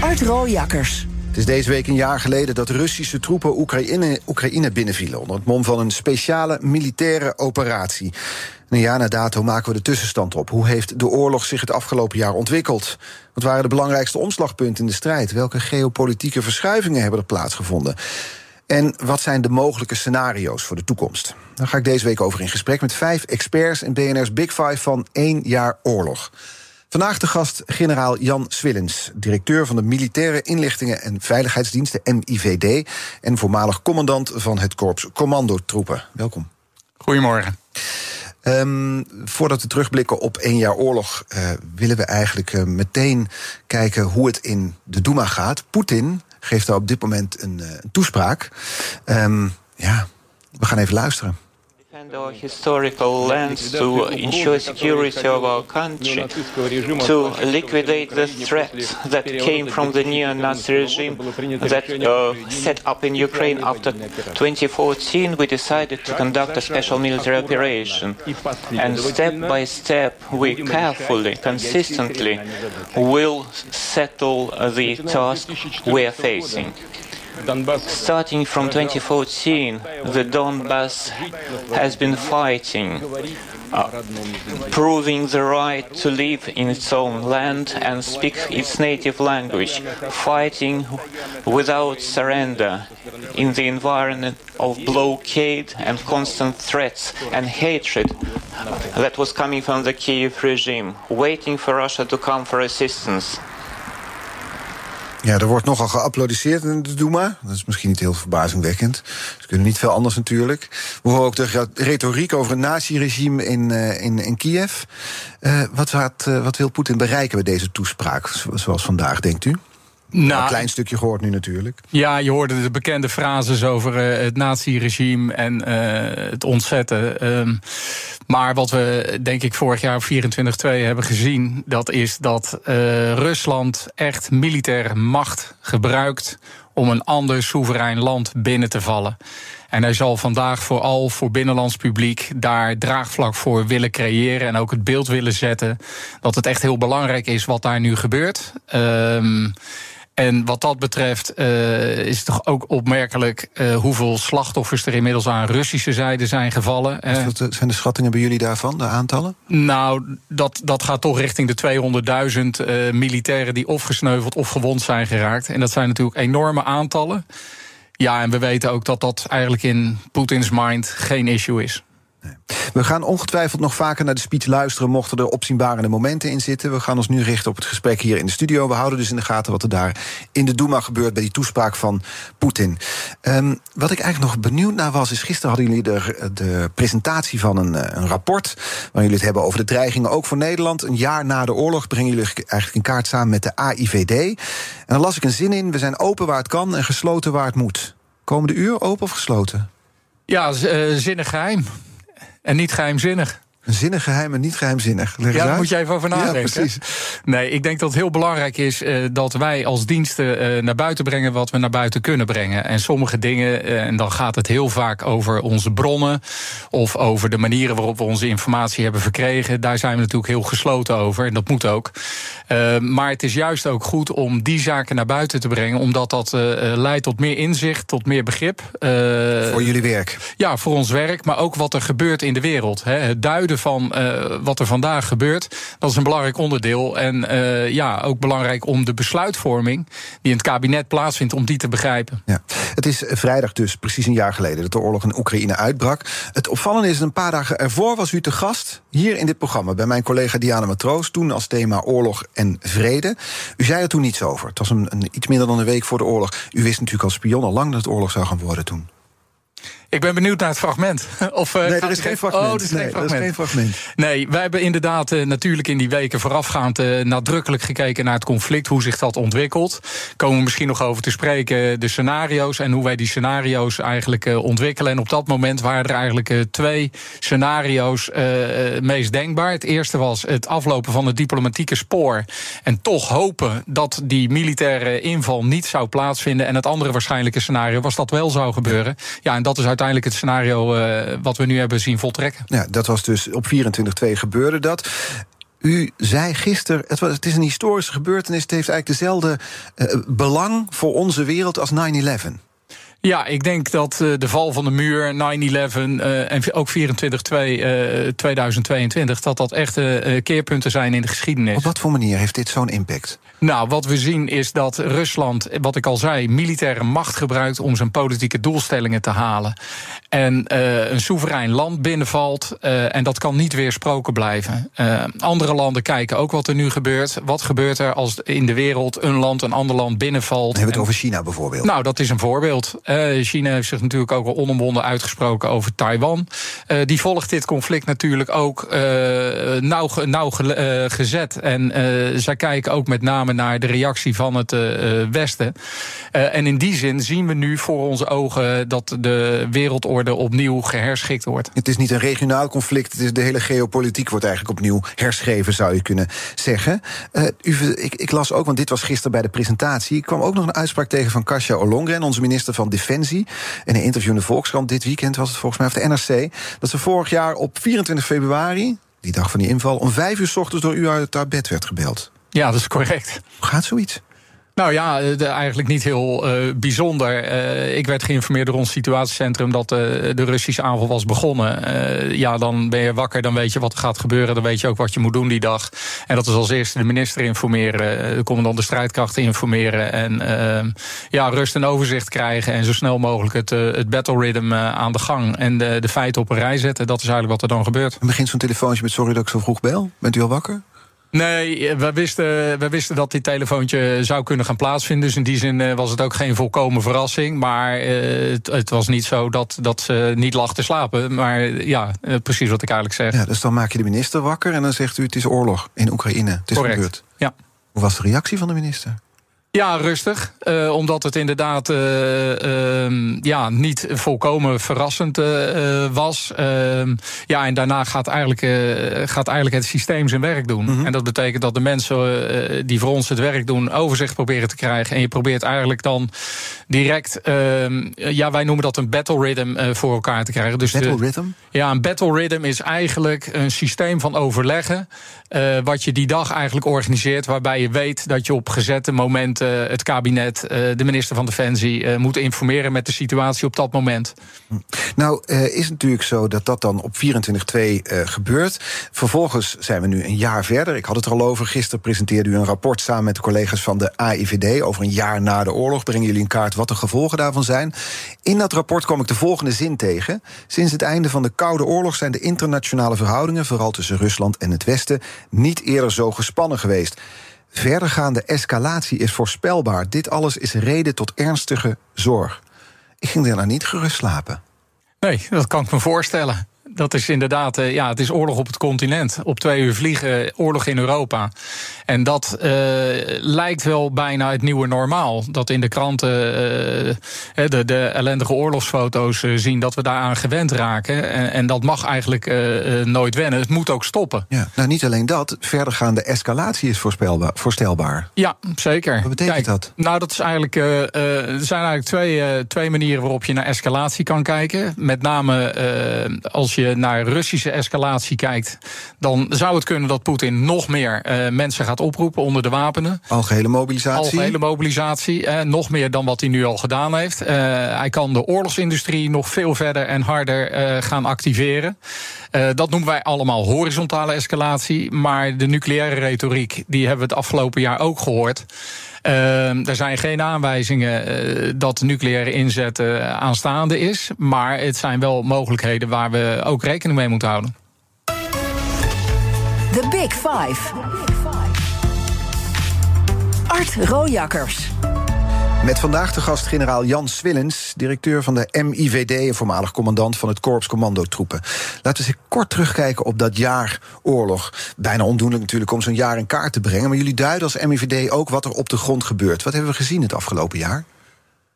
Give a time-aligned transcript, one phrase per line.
[0.00, 1.06] Art Rooijakkers.
[1.26, 5.20] Het is deze week een jaar geleden dat Russische troepen Oekraïne, Oekraïne binnenvielen...
[5.20, 8.12] onder het mom van een speciale militaire operatie.
[8.68, 10.50] een jaar na dato maken we de tussenstand op.
[10.50, 12.98] Hoe heeft de oorlog zich het afgelopen jaar ontwikkeld?
[13.34, 15.32] Wat waren de belangrijkste omslagpunten in de strijd?
[15.32, 17.94] Welke geopolitieke verschuivingen hebben er plaatsgevonden?
[18.66, 21.34] En wat zijn de mogelijke scenario's voor de toekomst?
[21.54, 24.76] Daar ga ik deze week over in gesprek met vijf experts in BNR's Big Five
[24.76, 26.30] van één jaar oorlog.
[26.96, 32.88] Vandaag de gast generaal Jan Swillens, directeur van de Militaire Inlichtingen en Veiligheidsdiensten MIVD
[33.20, 36.04] en voormalig commandant van het korps Commandotroepen.
[36.12, 36.48] Welkom.
[36.98, 37.58] Goedemorgen.
[38.42, 43.28] Um, voordat we terugblikken op één jaar oorlog, uh, willen we eigenlijk uh, meteen
[43.66, 45.64] kijken hoe het in de Duma gaat.
[45.70, 48.50] Poetin geeft daar op dit moment een, uh, een toespraak.
[49.04, 50.06] Um, ja,
[50.50, 51.36] we gaan even luisteren.
[52.06, 56.24] And our historical lands to ensure security of our country,
[57.10, 57.18] to
[57.58, 58.72] liquidate the threat
[59.06, 61.16] that came from the neo-Nazi regime
[61.74, 67.38] that uh, set up in Ukraine after 2014, we decided to conduct a special military
[67.38, 68.14] operation.
[68.72, 72.38] And step by step, we carefully, consistently
[72.96, 73.44] will
[73.94, 74.40] settle
[74.78, 75.48] the task
[75.86, 76.72] we are facing.
[77.78, 81.10] Starting from 2014, the Donbass
[81.70, 83.00] has been fighting,
[83.72, 84.02] uh,
[84.70, 90.86] proving the right to live in its own land and speak its native language, fighting
[91.44, 92.86] without surrender
[93.34, 98.08] in the environment of blockade and constant threats and hatred
[98.96, 103.38] that was coming from the Kiev regime, waiting for Russia to come for assistance.
[105.26, 107.38] Ja, er wordt nogal geapplaudisseerd in de Duma.
[107.42, 109.02] Dat is misschien niet heel verbazingwekkend.
[109.38, 110.68] Ze kunnen niet veel anders natuurlijk.
[111.02, 114.82] We horen ook de retoriek over een nazi-regime in, uh, in, in Kiev.
[115.40, 119.56] Uh, wat, wat, uh, wat wil Poetin bereiken bij deze toespraak, zoals vandaag, denkt u?
[120.10, 121.80] Nou, een klein stukje gehoord nu natuurlijk.
[121.88, 127.26] Ja, je hoorde de bekende frases over uh, het nazi-regime en uh, het ontzetten.
[127.26, 127.60] Um,
[128.26, 130.06] maar wat we denk ik vorig jaar 24-2
[130.62, 131.62] hebben gezien...
[131.66, 132.74] dat is dat uh,
[133.12, 136.38] Rusland echt militaire macht gebruikt...
[136.72, 139.16] om een ander soeverein land binnen te vallen.
[139.76, 144.48] En hij zal vandaag vooral voor binnenlands publiek daar draagvlak voor willen creëren.
[144.48, 145.78] En ook het beeld willen zetten
[146.20, 148.52] dat het echt heel belangrijk is wat daar nu gebeurt.
[148.74, 149.52] Um,
[150.14, 155.28] en wat dat betreft uh, is het toch ook opmerkelijk uh, hoeveel slachtoffers er inmiddels
[155.28, 157.00] aan Russische zijde zijn gevallen.
[157.24, 159.34] Wat zijn de schattingen bij jullie daarvan, de aantallen?
[159.46, 161.80] Nou, dat, dat gaat toch richting de
[162.60, 165.48] 200.000 uh, militairen die of gesneuveld of gewond zijn geraakt.
[165.48, 167.24] En dat zijn natuurlijk enorme aantallen.
[167.96, 171.82] Ja, en we weten ook dat dat eigenlijk in Poetins mind geen issue is.
[172.72, 176.72] We gaan ongetwijfeld nog vaker naar de speech luisteren, mochten er opzienbarende momenten in zitten.
[176.72, 178.68] We gaan ons nu richten op het gesprek hier in de studio.
[178.68, 179.96] We houden dus in de gaten wat er daar
[180.32, 182.02] in de Duma gebeurt bij die toespraak van
[182.38, 182.78] Poetin.
[183.22, 187.40] Um, wat ik eigenlijk nog benieuwd naar was, is gisteren hadden jullie de, de presentatie
[187.40, 188.54] van een, eh, een rapport.
[188.92, 190.82] Waar jullie het hebben over de dreigingen ook voor Nederland.
[190.82, 194.10] Een jaar na de oorlog brengen jullie eigenlijk in kaart samen met de AIVD.
[194.10, 194.36] En
[194.86, 197.46] dan las ik een zin in: we zijn open waar het kan en gesloten waar
[197.46, 197.94] het moet.
[198.24, 199.70] Komende uur open of gesloten?
[200.24, 201.64] Ja, uh, zinnig geheim.
[202.46, 203.40] En niet geheimzinnig.
[203.66, 205.16] Zinnig geheim en niet geheimzinnig.
[205.18, 206.40] Leg ja, daar moet je even over nadenken.
[206.40, 206.78] Ja, precies.
[207.24, 210.74] Nee, ik denk dat het heel belangrijk is uh, dat wij als diensten uh, naar
[210.74, 212.64] buiten brengen wat we naar buiten kunnen brengen.
[212.64, 216.20] En sommige dingen, uh, en dan gaat het heel vaak over onze bronnen
[216.70, 219.60] of over de manieren waarop we onze informatie hebben verkregen.
[219.60, 221.90] Daar zijn we natuurlijk heel gesloten over en dat moet ook.
[222.80, 226.30] maar het is juist ook goed om die zaken naar buiten te brengen, omdat dat
[226.74, 228.60] leidt tot meer inzicht, tot meer begrip.
[229.52, 230.34] voor jullie werk?
[230.36, 232.84] Ja, voor ons werk, maar ook wat er gebeurt in de wereld.
[232.84, 232.94] Hè.
[232.94, 235.56] Het duiden van uh, wat er vandaag gebeurt.
[235.78, 236.98] Dat is een belangrijk onderdeel.
[236.98, 241.56] En uh, ja, ook belangrijk om de besluitvorming die in het kabinet plaatsvindt, om die
[241.56, 242.22] te begrijpen.
[242.26, 242.42] Ja.
[242.74, 246.00] Het is vrijdag dus precies een jaar geleden dat de oorlog in Oekraïne uitbrak.
[246.32, 249.74] Het opvallende is, een paar dagen ervoor was u te gast hier in dit programma
[249.74, 251.10] bij mijn collega Diana Matroos.
[251.10, 253.16] Toen als thema oorlog en vrede.
[253.56, 254.48] U zei er toen niets over.
[254.48, 256.30] Het was een, een iets minder dan een week voor de oorlog.
[256.52, 258.88] U wist natuurlijk als spion al lang dat het oorlog zou gaan worden toen.
[259.96, 261.06] Ik ben benieuwd naar het fragment.
[261.32, 262.44] Of, nee, er is geen fragment.
[262.44, 263.12] Oh, er is, nee, geen fragment.
[263.12, 263.76] Er is geen fragment.
[263.94, 268.24] Nee, wij hebben inderdaad uh, natuurlijk in die weken voorafgaand uh, nadrukkelijk gekeken naar het
[268.24, 269.80] conflict, hoe zich dat ontwikkelt.
[270.16, 274.26] Komen we misschien nog over te spreken, de scenario's en hoe wij die scenario's eigenlijk
[274.26, 274.92] uh, ontwikkelen.
[274.92, 278.10] En op dat moment waren er eigenlijk twee scenario's
[278.80, 279.50] meest denkbaar.
[279.50, 282.24] Het eerste was het aflopen van het diplomatieke spoor
[282.62, 286.46] en toch hopen dat die militaire inval niet zou plaatsvinden.
[286.46, 288.96] En het andere waarschijnlijke scenario was dat wel zou gebeuren.
[289.20, 292.44] Ja, en dat is uiteindelijk het scenario uh, wat we nu hebben zien voltrekken.
[292.46, 293.48] Ja, dat was dus op 24-2
[294.12, 294.88] gebeurde dat.
[295.58, 298.42] U zei gisteren, het, was, het is een historische gebeurtenis.
[298.42, 299.38] Het heeft eigenlijk dezelfde
[299.76, 301.74] uh, belang voor onze wereld als 9-11.
[303.06, 306.72] Ja, ik denk dat uh, de val van de muur, 9-11 uh, en ook 24-2
[306.72, 309.20] uh, 2022...
[309.20, 311.56] dat dat echt uh, keerpunten zijn in de geschiedenis.
[311.56, 313.18] Op wat voor manier heeft dit zo'n impact?
[313.38, 316.28] Nou, wat we zien is dat Rusland, wat ik al zei...
[316.28, 319.60] militaire macht gebruikt om zijn politieke doelstellingen te halen.
[320.08, 320.44] En
[320.92, 322.56] een soeverein land binnenvalt.
[322.60, 324.70] En dat kan niet weersproken blijven.
[325.18, 327.18] Andere landen kijken ook wat er nu gebeurt.
[327.24, 330.52] Wat gebeurt er als in de wereld een land een ander land binnenvalt?
[330.52, 331.64] We hebben het over China bijvoorbeeld.
[331.64, 332.74] Nou, dat is een voorbeeld.
[333.22, 336.26] China heeft zich natuurlijk ook al onomwonden uitgesproken over Taiwan.
[336.84, 338.68] die volgt dit conflict natuurlijk ook
[339.60, 340.30] nauw, nauw
[340.88, 341.40] gezet.
[341.40, 341.72] En
[342.20, 344.50] zij kijken ook met name naar de reactie van het
[345.10, 345.52] Westen.
[346.10, 351.24] en in die zin zien we nu voor onze ogen dat de wereldorde opnieuw geherschikt
[351.24, 351.50] wordt.
[351.54, 355.52] Het is niet een regionaal conflict, het is de hele geopolitiek wordt eigenlijk opnieuw herschreven,
[355.52, 356.80] zou je kunnen zeggen.
[357.40, 360.54] Ik, ik, las ook, want dit was gisteren bij de presentatie, kwam ook nog een
[360.54, 363.26] uitspraak tegen van Kasia Ollongren, onze minister van Defensie.
[363.64, 366.32] In een interview in de Volkskrant dit weekend was het volgens mij, of de NRC,
[366.58, 370.28] dat ze vorig jaar op 24 februari, die dag van die inval, om vijf uur
[370.28, 372.10] s ochtends door u uit haar bed werd gebeld.
[372.30, 373.20] Ja, dat is correct.
[373.38, 374.00] Hoe gaat zoiets?
[374.56, 377.32] Nou ja, de, eigenlijk niet heel uh, bijzonder.
[377.32, 382.16] Uh, ik werd geïnformeerd door ons situatiecentrum dat de Russische aanval was begonnen.
[382.18, 384.34] ja, dan ben je wakker, dan weet je wat er gaat gebeuren.
[384.34, 385.68] Dan weet je ook wat je moet doen die dag.
[386.06, 389.92] En dat is als eerste de minister informeren, de commandant de strijdkrachten informeren.
[389.92, 390.22] En
[391.08, 392.52] ja, rust en overzicht krijgen.
[392.52, 395.36] En zo snel mogelijk het, het battle rhythm aan de gang.
[395.36, 396.86] En de, de feiten op een rij zetten.
[396.86, 397.98] Dat is eigenlijk wat er dan gebeurt.
[398.00, 399.90] En begint zo'n telefoontje met sorry dat ik zo vroeg bel.
[399.98, 400.62] Bent u al wakker?
[401.16, 405.06] Nee, we wisten, we wisten dat dit telefoontje zou kunnen gaan plaatsvinden.
[405.08, 407.38] Dus in die zin was het ook geen volkomen verrassing.
[407.38, 411.14] Maar uh, het, het, was niet zo dat, dat ze niet lag te slapen.
[411.14, 411.90] Maar ja,
[412.22, 413.20] precies wat ik eigenlijk zeg.
[413.20, 415.68] Ja, dus dan maak je de minister wakker en dan zegt u het is oorlog
[415.74, 416.30] in Oekraïne.
[416.30, 416.74] Het is Correct.
[416.74, 417.04] gebeurd.
[417.16, 417.34] Ja.
[417.72, 418.94] Hoe was de reactie van de minister?
[419.56, 420.32] Ja, rustig.
[420.42, 425.20] Uh, omdat het inderdaad uh, uh, ja, niet volkomen verrassend
[425.92, 426.32] was.
[426.36, 426.94] Ehm,
[427.26, 428.40] ja, en daarna gaat eigenlijk,
[429.10, 430.64] gaat eigenlijk het systeem zijn werk doen.
[430.64, 430.86] Mhm.
[430.86, 433.70] En dat betekent dat de mensen die voor ons het werk doen...
[433.70, 434.96] overzicht proberen te krijgen.
[434.96, 436.10] En je probeert eigenlijk dan
[436.68, 437.20] direct...
[437.20, 440.58] ehm, ja, wij noemen dat een battle rhythm voor elkaar te krijgen.
[440.58, 441.24] Dus Battle de, rhythm?
[441.50, 444.88] Ja, een battle rhythm is eigenlijk een systeem van overleggen...
[445.64, 447.26] wat je die dag eigenlijk organiseert...
[447.26, 450.40] waarbij je weet dat je op gezette momenten het kabinet,
[450.76, 454.14] de minister van Defensie moeten informeren met de situatie op dat moment.
[454.96, 455.22] Nou,
[455.52, 456.98] is natuurlijk zo dat dat dan op 24-2
[457.58, 458.56] uh, gebeurt.
[458.92, 460.76] Vervolgens zijn we nu een jaar verder.
[460.76, 461.46] Ik had het er al over.
[461.46, 464.62] Gisteren presenteerde u een rapport samen met de collega's van de AIVD.
[464.62, 467.74] Over een jaar na de oorlog brengen jullie in kaart wat de gevolgen daarvan zijn.
[468.22, 470.22] In dat rapport kwam ik de volgende zin tegen.
[470.46, 474.50] Sinds het einde van de Koude Oorlog zijn de internationale verhoudingen, vooral tussen Rusland en
[474.50, 475.00] het Westen,
[475.30, 477.00] niet eerder zo gespannen geweest.
[477.50, 479.90] Verdergaande escalatie is voorspelbaar.
[479.90, 482.42] Dit alles is reden tot ernstige zorg.
[482.98, 484.42] Ik ging daarna niet gerust slapen.
[485.00, 486.48] Nee, dat kan ik me voorstellen.
[486.76, 489.18] Dat is inderdaad, uh, ja, het is oorlog op het continent.
[489.22, 491.30] Op twee uur vliegen, oorlog in Europa.
[491.84, 492.42] En dat uh,
[493.20, 495.24] lijkt wel bijna het nieuwe normaal.
[495.30, 496.94] Dat in de kranten uh,
[497.48, 501.10] de, de ellendige oorlogsfoto's zien dat we daaraan gewend raken.
[501.10, 502.34] En, en dat mag eigenlijk
[502.84, 503.40] nooit wennen.
[503.40, 504.26] Het moet ook stoppen.
[504.28, 508.08] Ja, nou, niet alleen dat, verdergaande escalatie is voorspelbaar, voorstelbaar.
[508.14, 509.00] Ja, zeker.
[509.00, 509.72] Wat betekent Kijk, dat?
[509.76, 514.22] Nou, dat is eigenlijk, er zijn eigenlijk twee, twee manieren waarop je naar escalatie kan
[514.22, 514.74] kijken.
[514.76, 515.54] Met name
[516.22, 518.58] als je naar Russische escalatie kijkt,
[518.98, 523.02] dan zou het kunnen dat Poetin nog meer uh, mensen gaat oproepen onder de wapenen.
[523.08, 524.02] Algehele mobilisatie.
[524.02, 527.22] Algehele mobilisatie, uh, nog meer dan wat hij nu al gedaan heeft.
[527.22, 527.28] Uh,
[527.78, 531.76] hij kan de oorlogsindustrie nog veel verder en harder gaan activeren.
[532.54, 534.90] dat noemen wij allemaal horizontale escalatie.
[534.90, 538.44] Maar de nucleaire retoriek, die hebben we het afgelopen jaar ook gehoord.
[539.06, 544.10] Uh, er zijn geen aanwijzingen uh, dat nucleaire inzet uh, aanstaande is.
[544.16, 547.56] Maar het zijn wel mogelijkheden waar we ook rekening mee moeten houden.
[549.72, 550.72] The Big Five.
[553.46, 554.70] Art Rojakkers.
[555.66, 560.28] Met vandaag de gast generaal Jan Swillens, directeur van de MIVD en voormalig commandant van
[560.28, 561.40] het Korps Commandotroepen.
[561.82, 564.52] Laten we eens kort terugkijken op dat jaar oorlog.
[564.76, 568.10] Bijna ondoenlijk natuurlijk om zo'n jaar in kaart te brengen, maar jullie duiden als MIVD
[568.10, 569.42] ook wat er op de grond gebeurt.
[569.42, 570.84] Wat hebben we gezien het afgelopen jaar?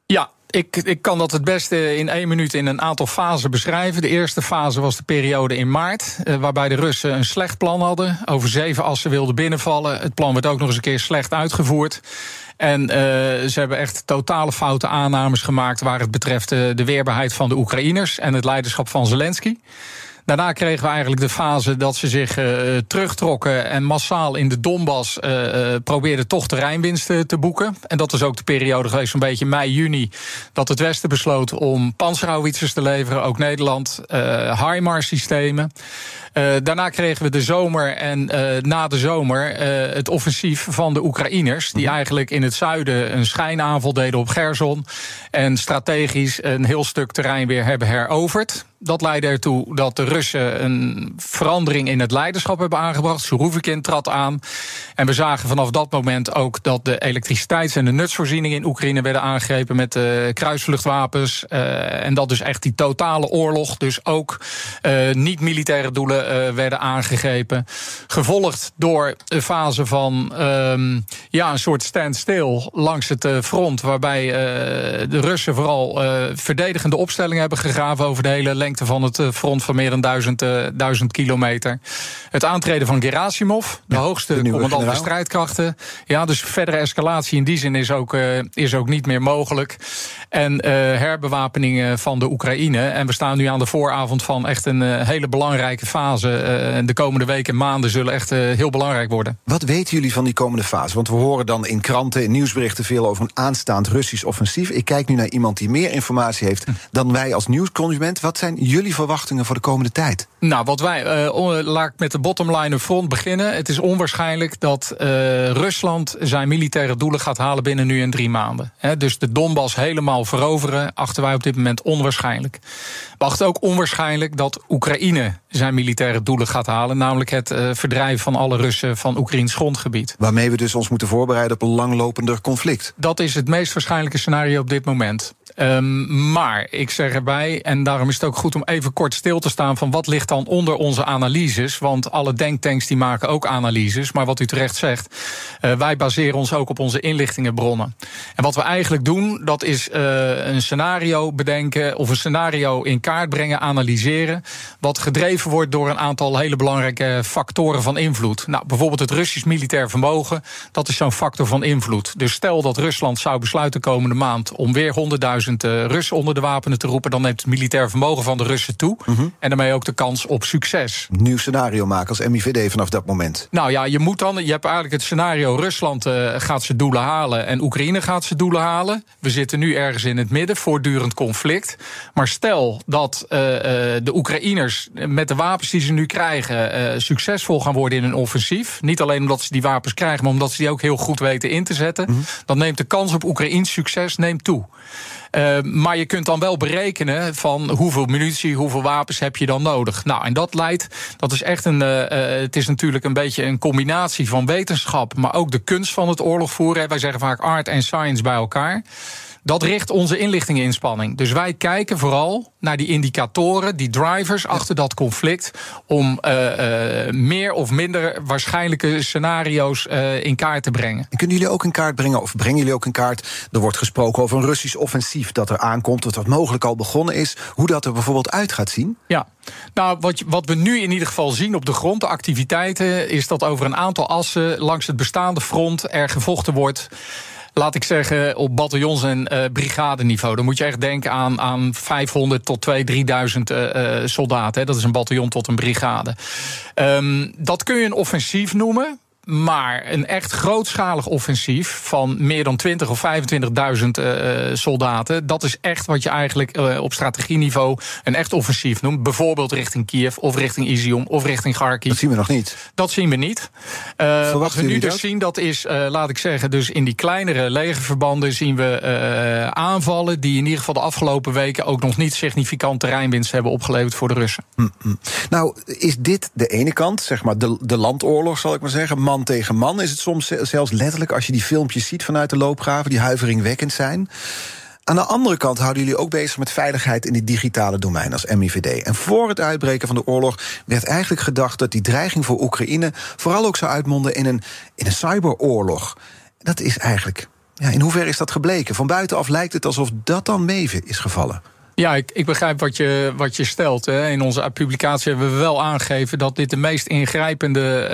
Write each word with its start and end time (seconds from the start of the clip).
Ja, 0.07 0.31
ik, 0.47 0.77
ik 0.77 1.03
kan 1.03 1.19
dat 1.19 1.31
het 1.31 1.45
beste 1.45 1.97
in 1.97 2.09
één 2.09 2.29
minuut 2.29 2.55
in 2.55 2.67
een 2.67 2.81
aantal 2.81 3.07
fasen 3.07 3.51
beschrijven. 3.51 4.03
De 4.03 4.09
eerste 4.09 4.43
fase 4.43 4.81
was 4.81 4.97
de 4.97 5.03
periode 5.03 5.57
in 5.57 5.71
maart, 5.71 6.17
eh, 6.25 6.37
waarbij 6.37 6.69
de 6.69 6.75
Russen 6.75 7.15
een 7.15 7.25
slecht 7.25 7.59
plan 7.59 7.81
hadden. 7.83 8.19
Over 8.25 8.49
zeven 8.49 8.85
assen 8.85 9.11
wilden 9.11 9.35
binnenvallen. 9.35 10.01
Het 10.01 10.15
plan 10.15 10.33
werd 10.33 10.47
ook 10.47 10.59
nog 10.59 10.67
eens 10.67 10.77
een 10.77 10.83
keer 10.83 11.01
slecht 11.01 11.33
uitgevoerd. 11.33 12.01
En 12.61 12.81
uh, 12.81 12.89
ze 13.49 13.53
hebben 13.55 13.79
echt 13.79 14.03
totale 14.07 14.53
foute 14.53 14.87
aannames 14.87 15.43
gemaakt 15.43 15.81
waar 15.81 16.01
het 16.01 16.11
betreft 16.11 16.53
uh, 16.53 16.71
de 16.75 16.85
weerbaarheid 16.85 17.33
van 17.33 17.49
de 17.49 17.57
Oekraïners 17.57 18.19
en 18.19 18.35
het 18.35 18.45
leiderschap 18.45 18.89
van 18.89 19.07
Zelensky. 19.07 19.57
Daarna 20.25 20.53
kregen 20.53 20.83
we 20.83 20.91
eigenlijk 20.91 21.21
de 21.21 21.29
fase 21.29 21.77
dat 21.77 21.97
ze 21.97 22.09
zich 22.09 22.39
uh, 22.39 22.47
terugtrokken 22.87 23.71
en 23.71 23.85
massaal 23.85 24.37
in 24.37 24.49
de 24.49 24.61
Donbass 24.61 25.19
uh, 25.21 25.75
probeerden 25.85 26.27
toch 26.27 26.47
terreinwinsten 26.47 27.27
te 27.27 27.39
boeken. 27.39 27.77
En 27.87 27.97
dat 27.97 28.13
is 28.13 28.23
ook 28.23 28.37
de 28.37 28.43
periode 28.43 28.89
geweest, 28.89 29.11
zo'n 29.11 29.21
beetje 29.21 29.47
mei, 29.47 29.73
juni, 29.73 30.11
dat 30.53 30.69
het 30.69 30.79
Westen 30.79 31.09
besloot 31.09 31.53
om 31.53 31.95
panzerhouwitsers 31.97 32.73
te 32.73 32.83
leveren, 32.83 33.23
ook 33.23 33.39
Nederland, 33.39 34.01
HIMARS-systemen. 34.55 35.73
Uh, 36.41 36.57
daarna 36.63 36.89
kregen 36.89 37.23
we 37.23 37.31
de 37.31 37.43
zomer 37.43 37.97
en 37.97 38.31
uh, 38.35 38.61
na 38.61 38.89
de 38.89 38.99
zomer 38.99 39.51
uh, 39.53 39.95
het 39.95 40.09
offensief 40.09 40.67
van 40.71 40.95
de 40.95 41.05
Oekraïners. 41.05 41.73
Die 41.73 41.89
eigenlijk 41.89 42.31
in 42.31 42.43
het 42.43 42.55
zuiden 42.55 43.17
een 43.17 43.27
schijnaanval 43.27 43.93
deden 43.93 44.21
op 44.21 44.29
Gerson. 44.29 44.87
En 45.31 45.57
strategisch 45.57 46.43
een 46.43 46.65
heel 46.65 46.85
stuk 46.85 47.13
terrein 47.13 47.47
weer 47.47 47.65
hebben 47.65 47.89
heroverd. 47.89 48.65
Dat 48.83 49.03
leidde 49.03 49.29
ertoe 49.29 49.75
dat 49.77 49.97
de 49.97 50.05
Russen 50.05 50.65
een 50.65 51.13
verandering 51.17 51.89
in 51.89 52.01
het 52.01 52.13
leiderschap 52.13 52.59
hebben 52.59 52.79
aangebracht. 52.79 53.25
Surovikin 53.25 53.83
trad 53.83 54.09
aan. 54.09 54.39
En 54.95 55.07
we 55.07 55.13
zagen 55.13 55.49
vanaf 55.49 55.71
dat 55.71 55.93
moment 55.93 56.35
ook 56.35 56.63
dat 56.63 56.85
de 56.85 56.99
elektriciteits- 56.99 57.77
en 57.77 57.85
de 57.85 57.93
nutsvoorzieningen 57.93 58.57
in 58.57 58.65
Oekraïne 58.65 59.03
werden 59.03 59.23
aangegrepen 59.23 59.77
met 59.77 59.99
kruisvluchtwapens. 60.33 61.47
En 61.47 62.15
dat 62.15 62.29
dus 62.29 62.41
echt 62.41 62.63
die 62.63 62.75
totale 62.75 63.27
oorlog, 63.27 63.77
dus 63.77 64.05
ook 64.05 64.41
niet-militaire 65.13 65.91
doelen 65.91 66.27
werden 66.55 66.81
aangegrepen. 66.81 67.67
Gevolgd 68.07 68.73
door 68.77 69.15
een 69.29 69.43
fase 69.43 69.87
van 69.87 70.33
um, 70.43 71.05
ja, 71.31 71.53
een 71.53 71.59
soort 71.59 71.83
standstill 71.83 72.69
langs 72.73 73.09
het 73.09 73.29
front, 73.43 73.81
waarbij 73.81 74.27
de 75.09 75.21
Russen 75.21 75.55
vooral 75.55 76.03
verdedigende 76.35 76.97
opstellingen 76.97 77.41
hebben 77.41 77.59
gegraven 77.59 78.05
over 78.05 78.23
de 78.23 78.29
hele 78.29 78.55
lengte 78.55 78.87
van 78.87 79.03
het 79.03 79.23
front 79.33 79.63
van 79.63 79.75
meer 79.75 79.91
dan 79.91 80.01
duizend, 80.01 80.45
duizend 80.73 81.13
kilometer. 81.13 81.79
Het 82.31 82.45
aantreden 82.45 82.87
van 82.87 83.03
Gerasimov, 83.03 83.67
de 83.87 83.95
ja, 83.95 84.01
hoogste 84.01 84.35
de 84.35 84.41
commandant 84.43 84.73
generaal. 84.73 84.95
van 84.95 85.05
strijdkrachten. 85.05 85.77
Ja, 86.05 86.25
dus 86.25 86.41
verdere 86.41 86.77
escalatie 86.77 87.39
in 87.39 87.45
die 87.45 87.59
zin 87.59 87.75
is 87.75 87.91
ook, 87.91 88.17
is 88.53 88.75
ook 88.75 88.89
niet 88.89 89.07
meer 89.07 89.23
mogelijk. 89.23 89.77
En 90.29 90.53
uh, 90.53 90.61
herbewapening 90.73 92.01
van 92.01 92.19
de 92.19 92.31
Oekraïne. 92.31 92.89
En 92.89 93.07
we 93.07 93.13
staan 93.13 93.37
nu 93.37 93.45
aan 93.45 93.59
de 93.59 93.67
vooravond 93.67 94.23
van 94.23 94.47
echt 94.47 94.67
een 94.67 94.83
hele 94.83 95.29
belangrijke 95.29 95.87
fase. 95.87 96.10
De 96.19 96.91
komende 96.95 97.25
weken 97.25 97.53
en 97.53 97.59
maanden 97.59 97.91
zullen 97.91 98.13
echt 98.13 98.31
heel 98.31 98.71
belangrijk 98.71 99.11
worden. 99.11 99.39
Wat 99.45 99.63
weten 99.63 99.95
jullie 99.95 100.13
van 100.13 100.25
die 100.25 100.33
komende 100.33 100.65
fase? 100.65 100.95
Want 100.95 101.09
we 101.09 101.15
horen 101.15 101.47
dan 101.47 101.67
in 101.67 101.81
kranten, 101.81 102.25
in 102.25 102.31
nieuwsberichten 102.31 102.85
veel 102.85 103.07
over 103.07 103.23
een 103.23 103.31
aanstaand 103.35 103.89
Russisch 103.89 104.25
offensief. 104.25 104.71
Ik 104.71 104.85
kijk 104.85 105.09
nu 105.09 105.15
naar 105.15 105.29
iemand 105.29 105.57
die 105.57 105.71
meer 105.71 105.93
informatie 105.93 106.47
heeft 106.47 106.65
dan 106.91 107.13
wij 107.13 107.35
als 107.35 107.47
nieuwsconsument. 107.47 108.21
Wat 108.21 108.39
zijn 108.39 108.55
jullie 108.55 108.95
verwachtingen 108.95 109.45
voor 109.45 109.55
de 109.55 109.61
komende 109.61 109.93
tijd? 109.93 110.29
Nou, 110.41 110.65
wat 110.65 110.81
wij, 110.81 111.27
uh, 111.27 111.59
laat 111.63 111.89
ik 111.89 111.99
met 111.99 112.13
de 112.13 112.19
bottomline 112.19 112.79
front 112.79 113.09
beginnen. 113.09 113.55
Het 113.55 113.69
is 113.69 113.79
onwaarschijnlijk 113.79 114.61
dat 114.61 114.95
uh, 115.01 115.07
Rusland 115.51 116.17
zijn 116.21 116.49
militaire 116.49 116.97
doelen 116.97 117.21
gaat 117.21 117.39
halen 117.39 117.63
binnen 117.63 117.87
nu 117.87 118.03
en 118.03 118.11
drie 118.11 118.31
maanden. 118.31 118.73
He, 118.77 118.97
dus 118.97 119.19
de 119.19 119.33
Donbass 119.33 119.75
helemaal 119.75 120.25
veroveren, 120.25 120.95
achten 120.95 121.23
wij 121.23 121.35
op 121.35 121.43
dit 121.43 121.57
moment 121.57 121.83
onwaarschijnlijk. 121.83 122.59
We 123.21 123.27
achten 123.27 123.47
ook 123.47 123.63
onwaarschijnlijk 123.63 124.37
dat 124.37 124.63
Oekraïne 124.69 125.35
zijn 125.49 125.75
militaire 125.75 126.23
doelen 126.23 126.47
gaat 126.47 126.67
halen, 126.67 126.97
namelijk 126.97 127.31
het 127.31 127.51
uh, 127.51 127.71
verdrijven 127.73 128.19
van 128.19 128.37
alle 128.37 128.57
Russen 128.57 128.97
van 128.97 129.19
Oekraïns 129.19 129.55
grondgebied. 129.55 130.15
Waarmee 130.19 130.51
we 130.51 130.57
dus 130.57 130.75
ons 130.75 130.89
moeten 130.89 131.09
voorbereiden 131.09 131.57
op 131.57 131.63
een 131.63 131.75
langlopender 131.75 132.41
conflict. 132.41 132.93
Dat 132.97 133.21
is 133.21 133.35
het 133.35 133.49
meest 133.49 133.73
waarschijnlijke 133.73 134.19
scenario 134.19 134.61
op 134.61 134.69
dit 134.69 134.85
moment. 134.85 135.35
Um, 135.57 136.33
maar 136.33 136.67
ik 136.71 136.91
zeg 136.91 137.13
erbij, 137.13 137.63
en 137.63 137.83
daarom 137.83 138.09
is 138.09 138.15
het 138.15 138.25
ook 138.25 138.37
goed 138.37 138.55
om 138.55 138.63
even 138.65 138.93
kort 138.93 139.15
stil 139.15 139.39
te 139.39 139.49
staan 139.49 139.77
van 139.77 139.91
wat 139.91 140.07
ligt 140.07 140.29
dan 140.29 140.47
onder 140.47 140.75
onze 140.75 141.05
analyses. 141.05 141.79
Want 141.79 142.11
alle 142.11 142.33
denktanks 142.33 142.87
die 142.87 142.97
maken 142.97 143.29
ook 143.29 143.47
analyses. 143.47 144.13
Maar 144.13 144.27
wat 144.27 144.41
u 144.41 144.47
terecht 144.47 144.77
zegt, 144.77 145.17
uh, 145.61 145.73
wij 145.73 145.97
baseren 145.97 146.39
ons 146.39 146.53
ook 146.53 146.71
op 146.71 146.79
onze 146.79 147.01
inlichtingenbronnen. 147.01 147.97
En 148.35 148.43
wat 148.43 148.55
we 148.55 148.63
eigenlijk 148.63 149.05
doen, 149.05 149.45
dat 149.45 149.65
is 149.65 149.89
uh, 149.89 150.47
een 150.47 150.63
scenario 150.63 151.33
bedenken 151.33 151.97
of 151.97 152.09
een 152.09 152.17
scenario 152.17 152.83
in 152.83 153.01
kaart 153.01 153.29
brengen, 153.29 153.61
analyseren. 153.61 154.45
Wat 154.81 154.99
gedreven 154.99 155.51
wordt 155.51 155.73
door 155.73 155.91
een 155.91 155.99
aantal 155.99 156.39
hele 156.39 156.57
belangrijke 156.57 157.21
factoren 157.25 157.83
van 157.83 157.97
invloed. 157.97 158.47
Nou, 158.47 158.67
bijvoorbeeld 158.67 159.01
het 159.01 159.11
Russisch 159.11 159.47
militair 159.47 159.91
vermogen, 159.91 160.43
dat 160.73 160.89
is 160.89 160.97
zo'n 160.97 161.13
factor 161.13 161.47
van 161.47 161.63
invloed. 161.63 162.19
Dus 162.19 162.33
stel 162.33 162.63
dat 162.63 162.77
Rusland 162.77 163.19
zou 163.19 163.39
besluiten 163.39 163.81
komende 163.81 164.15
maand 164.15 164.53
om 164.53 164.73
weer 164.73 164.95
100.000 165.49 165.50
uh, 165.59 165.85
Russen 165.85 166.17
onder 166.17 166.35
de 166.35 166.41
wapenen 166.41 166.79
te 166.79 166.87
roepen, 166.87 167.11
dan 167.11 167.23
neemt 167.23 167.41
het 167.41 167.51
militair 167.51 167.91
vermogen 167.91 168.25
van 168.25 168.39
de 168.39 168.45
Russen 168.45 168.77
toe. 168.77 168.97
Mm 169.07 169.15
-hmm. 169.15 169.35
En 169.39 169.49
daarmee 169.49 169.73
ook 169.73 169.85
de 169.85 169.93
kans 169.93 170.27
op 170.27 170.45
succes. 170.45 171.09
Nieuw 171.11 171.37
scenario 171.37 171.87
maken 171.87 172.09
als 172.09 172.29
MIVD 172.29 172.71
vanaf 172.71 172.89
dat 172.89 173.07
moment. 173.07 173.49
Nou 173.51 173.71
ja, 173.71 173.85
je 173.85 173.99
moet 173.99 174.19
dan. 174.19 174.45
Je 174.45 174.51
hebt 174.51 174.65
eigenlijk 174.65 174.95
het 174.95 175.03
scenario: 175.03 175.55
Rusland 175.55 176.07
uh, 176.07 176.31
gaat 176.37 176.63
zijn 176.63 176.79
doelen 176.79 177.03
halen 177.03 177.47
en 177.47 177.61
Oekraïne 177.61 178.03
gaat 178.03 178.25
zijn 178.25 178.39
doelen 178.39 178.61
halen. 178.61 179.05
We 179.19 179.31
zitten 179.31 179.59
nu 179.59 179.75
ergens 179.75 180.05
in 180.05 180.17
het 180.17 180.31
midden, 180.31 180.57
voortdurend 180.57 181.15
conflict. 181.15 181.77
Maar 182.15 182.29
stel 182.29 182.83
dat 182.87 183.23
uh, 183.23 183.29
de 183.29 184.11
Oekraïners 184.15 184.89
met 184.93 185.29
de 185.29 185.35
wapens 185.35 185.71
die 185.71 185.81
ze 185.81 185.93
nu 185.93 186.07
krijgen 186.07 187.03
succesvol 187.03 187.61
gaan 187.61 187.75
worden 187.75 187.99
in 187.99 188.05
een 188.05 188.15
offensief. 188.15 188.83
Niet 188.83 189.01
alleen 189.01 189.21
omdat 189.21 189.41
ze 189.41 189.53
die 189.53 189.63
wapens 189.63 189.95
krijgen, 189.95 190.25
maar 190.25 190.33
omdat 190.33 190.51
ze 190.51 190.57
die 190.57 190.71
ook 190.71 190.83
heel 190.83 190.97
goed 190.97 191.19
weten 191.19 191.51
in 191.51 191.65
te 191.65 191.75
zetten. 191.75 192.05
Mm 192.09 192.15
-hmm. 192.15 192.25
Dan 192.45 192.59
neemt 192.59 192.77
de 192.77 192.85
kans 192.85 193.15
op 193.15 193.25
Oekraïns 193.25 193.73
succes 193.73 194.17
neemt 194.17 194.45
toe. 194.45 194.65
Uh, 195.37 195.61
maar 195.61 195.97
je 195.97 196.07
kunt 196.07 196.27
dan 196.27 196.41
wel 196.41 196.57
berekenen 196.57 197.35
van 197.35 197.71
hoeveel 197.71 198.05
munitie, 198.05 198.55
hoeveel 198.55 198.83
wapens 198.83 199.19
heb 199.19 199.37
je 199.37 199.47
dan 199.47 199.63
nodig. 199.63 200.05
Nou, 200.05 200.25
en 200.25 200.33
dat 200.33 200.55
leidt, 200.55 201.15
dat 201.17 201.33
is 201.33 201.43
echt 201.43 201.65
een, 201.65 201.81
uh, 201.81 201.99
uh, 201.99 202.07
het 202.41 202.57
is 202.57 202.67
natuurlijk 202.67 203.05
een 203.05 203.13
beetje 203.13 203.45
een 203.45 203.59
combinatie 203.59 204.29
van 204.29 204.47
wetenschap, 204.47 205.17
maar 205.17 205.35
ook 205.35 205.51
de 205.51 205.59
kunst 205.59 205.93
van 205.93 206.09
het 206.09 206.21
oorlog 206.21 206.51
voeren. 206.51 206.89
Wij 206.89 206.99
zeggen 206.99 207.21
vaak 207.21 207.41
art 207.41 207.69
en 207.69 207.83
science 207.83 208.23
bij 208.23 208.35
elkaar. 208.35 208.83
Dat 209.43 209.63
richt 209.63 209.91
onze 209.91 210.19
inlichtingeninspanning. 210.19 211.17
Dus 211.17 211.33
wij 211.33 211.55
kijken 211.55 211.99
vooral 211.99 212.53
naar 212.59 212.77
die 212.77 212.87
indicatoren, 212.87 213.77
die 213.77 213.91
drivers 213.91 214.47
achter 214.47 214.75
dat 214.75 214.95
conflict. 214.95 215.51
om 215.87 216.19
uh, 216.23 217.07
uh, 217.07 217.13
meer 217.13 217.53
of 217.53 217.71
minder 217.71 218.19
waarschijnlijke 218.25 219.03
scenario's 219.03 219.87
uh, 219.91 220.25
in 220.25 220.37
kaart 220.37 220.63
te 220.63 220.71
brengen. 220.71 221.07
En 221.11 221.19
kunnen 221.19 221.37
jullie 221.37 221.53
ook 221.53 221.65
in 221.65 221.71
kaart 221.71 221.95
brengen, 221.95 222.23
of 222.23 222.37
brengen 222.37 222.59
jullie 222.59 222.75
ook 222.75 222.87
in 222.87 222.93
kaart. 222.93 223.49
Er 223.53 223.61
wordt 223.61 223.77
gesproken 223.77 224.23
over 224.23 224.37
een 224.37 224.45
Russisch 224.45 224.77
offensief 224.77 225.33
dat 225.33 225.51
er 225.51 225.59
aankomt, 225.59 226.03
dat 226.03 226.15
dat 226.15 226.27
mogelijk 226.27 226.65
al 226.65 226.77
begonnen 226.77 227.15
is. 227.15 227.37
Hoe 227.55 227.67
dat 227.67 227.85
er 227.85 227.93
bijvoorbeeld 227.93 228.31
uit 228.31 228.53
gaat 228.53 228.71
zien? 228.71 228.97
Ja. 229.07 229.27
Nou, 229.75 229.97
wat, 230.01 230.23
wat 230.27 230.47
we 230.47 230.55
nu 230.55 230.81
in 230.81 230.91
ieder 230.91 231.07
geval 231.07 231.31
zien 231.31 231.55
op 231.55 231.65
de 231.65 231.73
grond, 231.73 232.01
de 232.01 232.07
activiteiten, 232.07 233.09
is 233.09 233.27
dat 233.27 233.45
over 233.45 233.67
een 233.67 233.77
aantal 233.77 234.09
assen 234.09 234.59
langs 234.59 234.87
het 234.87 234.97
bestaande 234.97 235.41
front 235.41 235.95
er 235.95 236.09
gevochten 236.09 236.55
wordt 236.55 236.89
laat 237.53 237.75
ik 237.75 237.85
zeggen, 237.85 238.37
op 238.37 238.57
bataljons- 238.57 239.03
en 239.03 239.29
uh, 239.33 239.45
brigadeniveau. 239.53 240.37
Dan 240.37 240.45
moet 240.45 240.59
je 240.59 240.65
echt 240.65 240.81
denken 240.81 241.11
aan, 241.11 241.41
aan 241.41 241.75
500 241.75 242.45
tot 242.45 242.67
2.000, 242.71 242.73
3.000 242.75 242.97
uh, 243.53 244.01
soldaten. 244.05 244.61
Hè. 244.61 244.67
Dat 244.67 244.77
is 244.77 244.85
een 244.85 244.93
bataljon 244.93 245.29
tot 245.29 245.49
een 245.49 245.55
brigade. 245.55 246.17
Um, 246.75 247.33
dat 247.37 247.63
kun 247.63 247.77
je 247.77 247.85
een 247.85 247.93
offensief 247.93 248.55
noemen. 248.55 248.99
Maar 249.25 249.93
een 249.93 250.07
echt 250.07 250.33
grootschalig 250.33 251.07
offensief 251.07 251.81
van 251.83 252.17
meer 252.19 252.45
dan 252.45 252.57
20 252.57 252.91
of 252.91 253.03
25.000 253.05 253.87
uh, 254.01 254.55
soldaten, 254.55 255.27
dat 255.27 255.43
is 255.43 255.57
echt 255.61 255.87
wat 255.87 256.03
je 256.03 256.09
eigenlijk 256.09 256.59
uh, 256.59 256.81
op 256.81 256.93
strategieniveau 256.93 257.79
een 258.05 258.15
echt 258.15 258.33
offensief 258.33 258.83
noemt. 258.83 259.03
Bijvoorbeeld 259.03 259.53
richting 259.53 259.87
Kiev 259.87 260.17
of 260.17 260.37
richting 260.37 260.67
Izium 260.67 261.07
of 261.07 261.25
richting 261.25 261.55
Kharkiv. 261.55 261.91
Dat 261.91 262.01
zien 262.01 262.11
we 262.11 262.17
nog 262.17 262.29
niet. 262.29 262.57
Dat 262.75 262.91
zien 262.91 263.11
we 263.11 263.17
niet. 263.17 263.51
Uh, 263.97 264.33
wat 264.33 264.55
we 264.55 264.63
nu 264.63 264.79
dus 264.79 264.91
dat? 264.91 264.99
zien, 264.99 265.19
dat 265.19 265.39
is, 265.39 265.67
laat 265.89 266.11
ik 266.11 266.19
zeggen, 266.19 266.51
dus 266.51 266.71
in 266.71 266.85
die 266.85 266.95
kleinere 266.95 267.51
legerverbanden 267.51 268.33
zien 268.33 268.57
we 268.57 269.49
aanvallen 269.53 270.21
die 270.21 270.39
in 270.39 270.45
ieder 270.45 270.59
geval 270.59 270.75
de 270.75 270.81
afgelopen 270.81 271.33
weken 271.33 271.65
ook 271.65 271.83
nog 271.83 271.97
niet 271.97 272.15
significant 272.15 272.81
terreinwinst 272.81 273.33
hebben 273.33 273.53
opgeleverd 273.53 273.95
voor 273.95 274.09
de 274.09 274.15
Russen. 274.15 274.45
Mm 274.57 274.73
-mm. 274.83 274.99
Nou, 275.31 275.57
is 275.67 275.97
dit 275.99 276.31
de 276.33 276.47
ene 276.47 276.73
kant, 276.73 277.01
zeg 277.01 277.25
maar 277.25 277.39
de, 277.39 277.57
de 277.61 277.77
landoorlog, 277.77 278.39
zal 278.39 278.55
ik 278.55 278.61
maar 278.61 278.71
zeggen 278.71 279.03
man 279.11 279.25
tegen 279.25 279.57
man 279.57 279.81
is 279.81 279.91
het 279.91 279.99
soms 279.99 280.27
zelfs 280.27 280.71
letterlijk 280.71 281.13
als 281.13 281.27
je 281.27 281.33
die 281.33 281.43
filmpjes 281.43 281.87
ziet 281.87 282.05
vanuit 282.05 282.31
de 282.31 282.37
loopgraven, 282.37 282.91
die 282.91 283.01
huiveringwekkend 283.01 283.73
zijn. 283.73 284.09
Aan 284.85 284.97
de 284.97 285.05
andere 285.05 285.37
kant 285.37 285.59
houden 285.59 285.83
jullie 285.83 285.99
ook 285.99 286.11
bezig 286.11 286.39
met 286.39 286.51
veiligheid 286.51 287.07
in 287.07 287.15
het 287.15 287.27
digitale 287.27 287.79
domein 287.79 288.13
als 288.13 288.27
MIVD. 288.27 288.83
En 288.83 288.95
voor 288.95 289.29
het 289.29 289.41
uitbreken 289.41 289.87
van 289.87 289.97
de 289.97 290.07
oorlog 290.07 290.39
werd 290.67 290.85
eigenlijk 290.85 291.21
gedacht 291.23 291.59
dat 291.59 291.71
die 291.71 291.81
dreiging 291.81 292.27
voor 292.27 292.41
Oekraïne 292.41 292.93
vooral 292.95 293.47
ook 293.47 293.57
zou 293.57 293.71
uitmonden 293.73 294.15
in 294.15 294.27
een, 294.27 294.43
in 294.75 294.87
een 294.87 294.93
cyberoorlog. 294.93 295.97
Dat 296.39 296.61
is 296.61 296.79
eigenlijk. 296.79 297.29
Ja, 297.55 297.69
in 297.69 297.81
hoeverre 297.81 298.09
is 298.09 298.17
dat 298.17 298.31
gebleken? 298.31 298.75
Van 298.75 298.87
buitenaf 298.87 299.29
lijkt 299.29 299.53
het 299.53 299.67
alsof 299.67 299.91
dat 300.05 300.25
dan 300.25 300.45
mee 300.45 300.71
is 300.85 300.99
gevallen. 300.99 301.43
Ja, 301.81 301.95
ik, 301.95 302.11
ik 302.13 302.27
begrijp 302.27 302.61
wat 302.61 302.77
je, 302.77 303.13
wat 303.17 303.37
je 303.37 303.45
stelt. 303.45 303.87
Hè. 303.87 304.09
In 304.09 304.21
onze 304.21 304.51
publicatie 304.53 305.13
hebben 305.13 305.33
we 305.33 305.39
wel 305.39 305.63
aangegeven 305.63 306.19
dat 306.19 306.37
dit 306.37 306.51
de 306.51 306.57
meest 306.57 306.87
ingrijpende 306.87 307.89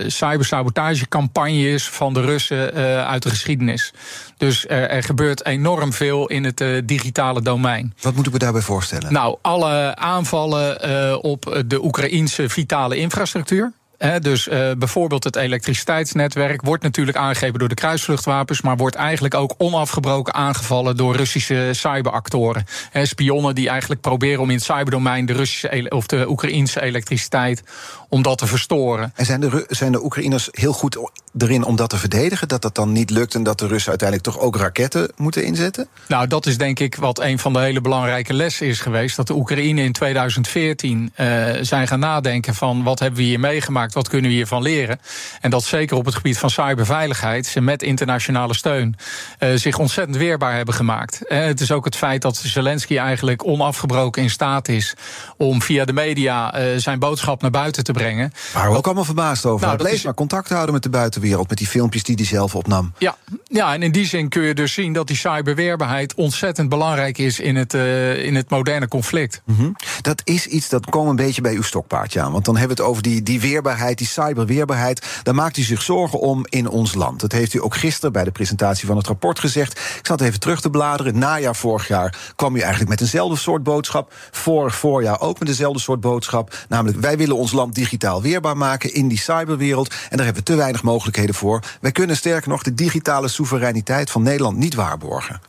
uh, 0.00 0.08
cybersabotagecampagne 0.08 1.70
is 1.70 1.88
van 1.88 2.14
de 2.14 2.20
Russen 2.20 2.78
uh, 2.78 3.06
uit 3.06 3.22
de 3.22 3.28
geschiedenis. 3.28 3.92
Dus 4.36 4.68
er, 4.68 4.88
er, 4.90 5.02
gebeurt 5.02 5.44
enorm 5.44 5.92
veel 5.92 6.26
in 6.26 6.44
het 6.44 6.60
uh, 6.60 6.82
digitale 6.84 7.42
domein. 7.42 7.94
Wat 8.00 8.14
moeten 8.14 8.32
we 8.32 8.38
daarbij 8.38 8.62
voorstellen? 8.62 9.12
Nou, 9.12 9.36
alle 9.42 9.96
aanvallen 9.96 11.22
op 11.22 11.62
de 11.66 11.84
Oekraïnse 11.84 12.48
vitale 12.48 12.96
infrastructuur 12.96 13.72
dus 14.20 14.48
uh, 14.48 14.70
bijvoorbeeld 14.78 15.24
het 15.24 15.36
elektriciteitsnetwerk 15.36 16.62
wordt 16.62 16.82
natuurlijk 16.82 17.16
aangegrepen 17.16 17.58
door 17.58 17.68
de 17.68 17.74
kruisvluchtwapens, 17.74 18.60
maar 18.60 18.76
wordt 18.76 18.96
eigenlijk 18.96 19.34
ook 19.34 19.54
onafgebroken 19.58 20.34
aangevallen 20.34 20.96
door 20.96 21.16
Russische 21.16 21.70
cyberactoren. 21.72 22.64
Spionnen 22.92 23.54
die 23.54 23.68
eigenlijk 23.68 24.00
proberen 24.00 24.42
om 24.42 24.50
in 24.50 24.56
het 24.56 24.64
cyberdomein 24.64 25.26
de 25.26 25.32
Russische 25.32 25.86
of 25.88 26.06
de 26.06 26.28
Oekraïnse 26.28 26.82
elektriciteit 26.82 27.62
om 28.08 28.22
dat 28.22 28.38
te 28.38 28.46
verstoren. 28.46 29.12
En 29.14 29.24
zijn 29.24 29.64
zijn 29.68 29.92
de 29.92 30.04
Oekraïners 30.04 30.48
heel 30.50 30.72
goed 30.72 30.98
erin 31.38 31.64
om 31.64 31.76
dat 31.76 31.90
te 31.90 31.96
verdedigen? 31.96 32.48
Dat 32.48 32.62
dat 32.62 32.74
dan 32.74 32.92
niet 32.92 33.10
lukt 33.10 33.34
en 33.34 33.42
dat 33.42 33.58
de 33.58 33.66
Russen 33.66 33.88
uiteindelijk 33.88 34.28
toch 34.28 34.38
ook 34.38 34.56
raketten 34.56 35.10
moeten 35.16 35.44
inzetten? 35.44 35.88
Nou, 36.08 36.26
dat 36.26 36.46
is 36.46 36.58
denk 36.58 36.78
ik 36.78 36.94
wat 36.94 37.20
een 37.20 37.38
van 37.38 37.52
de 37.52 37.58
hele 37.58 37.80
belangrijke 37.80 38.34
lessen 38.34 38.66
is 38.66 38.80
geweest. 38.80 39.16
Dat 39.16 39.26
de 39.26 39.34
Oekraïne 39.34 39.82
in 39.82 39.92
2014 39.92 41.12
uh, 41.16 41.48
eh, 41.48 41.64
zijn 41.64 41.88
gaan 41.88 41.98
nadenken 41.98 42.54
van 42.54 42.82
wat 42.82 42.98
hebben 42.98 43.18
we 43.18 43.24
hier 43.26 43.40
meegemaakt, 43.40 43.94
wat 43.94 44.08
kunnen 44.08 44.30
we 44.30 44.36
hiervan 44.36 44.62
leren. 44.62 45.00
En 45.40 45.50
dat 45.50 45.64
zeker 45.64 45.96
op 45.96 46.04
het 46.04 46.14
gebied 46.14 46.38
van 46.38 46.50
cyberveiligheid 46.50 47.46
ze 47.46 47.60
met 47.60 47.82
internationale 47.82 48.54
steun 48.54 48.96
uh, 49.38 49.54
zich 49.54 49.78
ontzettend 49.78 50.16
weerbaar 50.16 50.54
hebben 50.54 50.74
gemaakt. 50.74 51.20
Uh, 51.28 51.44
het 51.44 51.60
is 51.60 51.72
ook 51.72 51.84
het 51.84 51.96
feit 51.96 52.22
dat 52.22 52.36
Zelensky 52.36 52.96
eigenlijk 52.96 53.46
onafgebroken 53.46 54.22
in 54.22 54.30
staat 54.30 54.68
is 54.68 54.94
om 55.36 55.62
via 55.62 55.84
de 55.84 55.92
media 55.92 56.54
zijn 56.78 56.98
boodschap 56.98 57.42
naar 57.42 57.50
buiten 57.50 57.84
te 57.84 57.92
brengen. 57.92 58.32
Waar 58.52 58.70
we 58.70 58.76
ook 58.76 58.84
allemaal 58.84 59.04
verbaasd 59.04 59.46
over. 59.46 59.66
Nou, 59.66 59.82
Lees 59.82 60.02
maar 60.02 60.14
contact 60.14 60.48
houden 60.48 60.74
met 60.74 60.82
de 60.82 60.88
buitenwereld, 60.88 61.25
met 61.34 61.58
die 61.58 61.66
filmpjes 61.66 62.02
die 62.02 62.14
hij 62.14 62.24
zelf 62.24 62.54
opnam. 62.54 62.92
Ja, 62.98 63.16
ja, 63.44 63.74
en 63.74 63.82
in 63.82 63.92
die 63.92 64.06
zin 64.06 64.28
kun 64.28 64.42
je 64.42 64.54
dus 64.54 64.72
zien 64.72 64.92
dat 64.92 65.06
die 65.06 65.16
cyberweerbaarheid 65.16 66.14
ontzettend 66.14 66.68
belangrijk 66.68 67.18
is 67.18 67.40
in 67.40 67.56
het, 67.56 67.74
uh, 67.74 68.24
in 68.24 68.34
het 68.34 68.50
moderne 68.50 68.88
conflict. 68.88 69.42
Mm 69.44 69.56
-hmm. 69.56 69.76
Dat 70.00 70.20
is 70.24 70.46
iets 70.46 70.68
dat 70.68 70.90
komt 70.90 71.08
een 71.08 71.16
beetje 71.16 71.40
bij 71.40 71.54
uw 71.54 71.62
stokpaardje 71.62 72.20
aan. 72.20 72.32
Want 72.32 72.44
dan 72.44 72.56
hebben 72.56 72.76
we 72.76 72.82
het 72.82 72.90
over 72.90 73.02
die, 73.02 73.22
die 73.22 73.40
weerbaarheid, 73.40 73.98
die 73.98 74.06
cyberweerbaarheid. 74.06 75.06
Daar 75.22 75.34
maakt 75.34 75.56
u 75.56 75.62
zich 75.62 75.82
zorgen 75.82 76.20
om 76.20 76.46
in 76.48 76.68
ons 76.68 76.94
land. 76.94 77.20
Dat 77.20 77.32
heeft 77.32 77.54
u 77.54 77.62
ook 77.62 77.76
gisteren 77.76 78.12
bij 78.12 78.24
de 78.24 78.30
presentatie 78.30 78.86
van 78.86 78.96
het 78.96 79.06
rapport 79.06 79.38
gezegd. 79.38 79.72
Ik 79.98 80.06
zat 80.06 80.20
even 80.20 80.40
terug 80.40 80.60
te 80.60 80.70
bladeren. 80.70 81.12
Het 81.12 81.22
najaar 81.22 81.56
vorig 81.56 81.88
jaar 81.88 82.32
kwam 82.36 82.56
u 82.56 82.60
eigenlijk 82.60 82.90
met 82.90 83.00
eenzelfde 83.00 83.36
soort 83.36 83.62
boodschap. 83.62 84.12
Vorig 84.30 84.76
voorjaar 84.76 85.20
ook 85.20 85.38
met 85.38 85.48
dezelfde 85.48 85.80
soort 85.80 86.00
boodschap. 86.00 86.56
Namelijk, 86.68 87.00
wij 87.00 87.16
willen 87.16 87.36
ons 87.36 87.52
land 87.52 87.74
digitaal 87.74 88.22
weerbaar 88.22 88.56
maken 88.56 88.94
in 88.94 89.08
die 89.08 89.18
cyberwereld. 89.18 89.88
En 89.88 90.16
daar 90.16 90.24
hebben 90.24 90.44
we 90.44 90.50
te 90.50 90.56
weinig 90.56 90.82
mogelijkheden 90.82 91.14
voor. 91.34 91.60
Wij 91.80 91.92
kunnen 91.92 92.16
sterker 92.16 92.48
nog 92.48 92.62
de 92.62 92.74
digitale 92.74 93.28
soevereiniteit 93.28 94.10
van 94.10 94.22
Nederland 94.22 94.56
niet 94.56 94.74
waarborgen. 94.74 95.40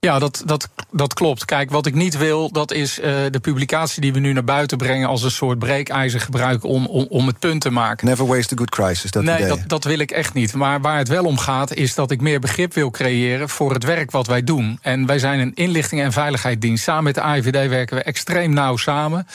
Ja, 0.00 0.18
dat, 0.18 0.42
dat, 0.46 0.68
dat 0.90 1.14
klopt. 1.14 1.44
Kijk, 1.44 1.70
wat 1.70 1.86
ik 1.86 1.94
niet 1.94 2.16
wil, 2.16 2.52
dat 2.52 2.72
is 2.72 2.98
uh, 2.98 3.04
de 3.30 3.40
publicatie 3.40 4.00
die 4.00 4.12
we 4.12 4.18
nu 4.18 4.32
naar 4.32 4.44
buiten 4.44 4.78
brengen 4.78 5.08
als 5.08 5.22
een 5.22 5.30
soort 5.30 5.58
breekijzer 5.58 6.20
gebruiken 6.20 6.68
om, 6.68 6.86
om, 6.86 7.06
om 7.08 7.26
het 7.26 7.38
punt 7.38 7.60
te 7.60 7.70
maken. 7.70 8.06
Never 8.06 8.26
waste 8.26 8.54
a 8.54 8.56
good 8.56 8.70
crisis. 8.70 9.10
Dat 9.10 9.22
nee, 9.22 9.46
dat, 9.46 9.60
dat 9.66 9.84
wil 9.84 9.98
ik 9.98 10.10
echt 10.10 10.34
niet. 10.34 10.54
Maar 10.54 10.80
waar 10.80 10.98
het 10.98 11.08
wel 11.08 11.24
om 11.24 11.38
gaat, 11.38 11.74
is 11.74 11.94
dat 11.94 12.10
ik 12.10 12.20
meer 12.20 12.40
begrip 12.40 12.74
wil 12.74 12.90
creëren 12.90 13.48
voor 13.48 13.72
het 13.72 13.84
werk 13.84 14.10
wat 14.10 14.26
wij 14.26 14.44
doen. 14.44 14.78
En 14.82 15.06
wij 15.06 15.18
zijn 15.18 15.40
een 15.40 15.54
inlichting- 15.54 16.00
en 16.00 16.12
veiligheidsdienst. 16.12 16.84
Samen 16.84 17.04
met 17.04 17.14
de 17.14 17.20
AIVD 17.20 17.68
werken 17.68 17.96
we 17.96 18.02
extreem 18.02 18.52
nauw 18.52 18.76
samen. 18.76 19.26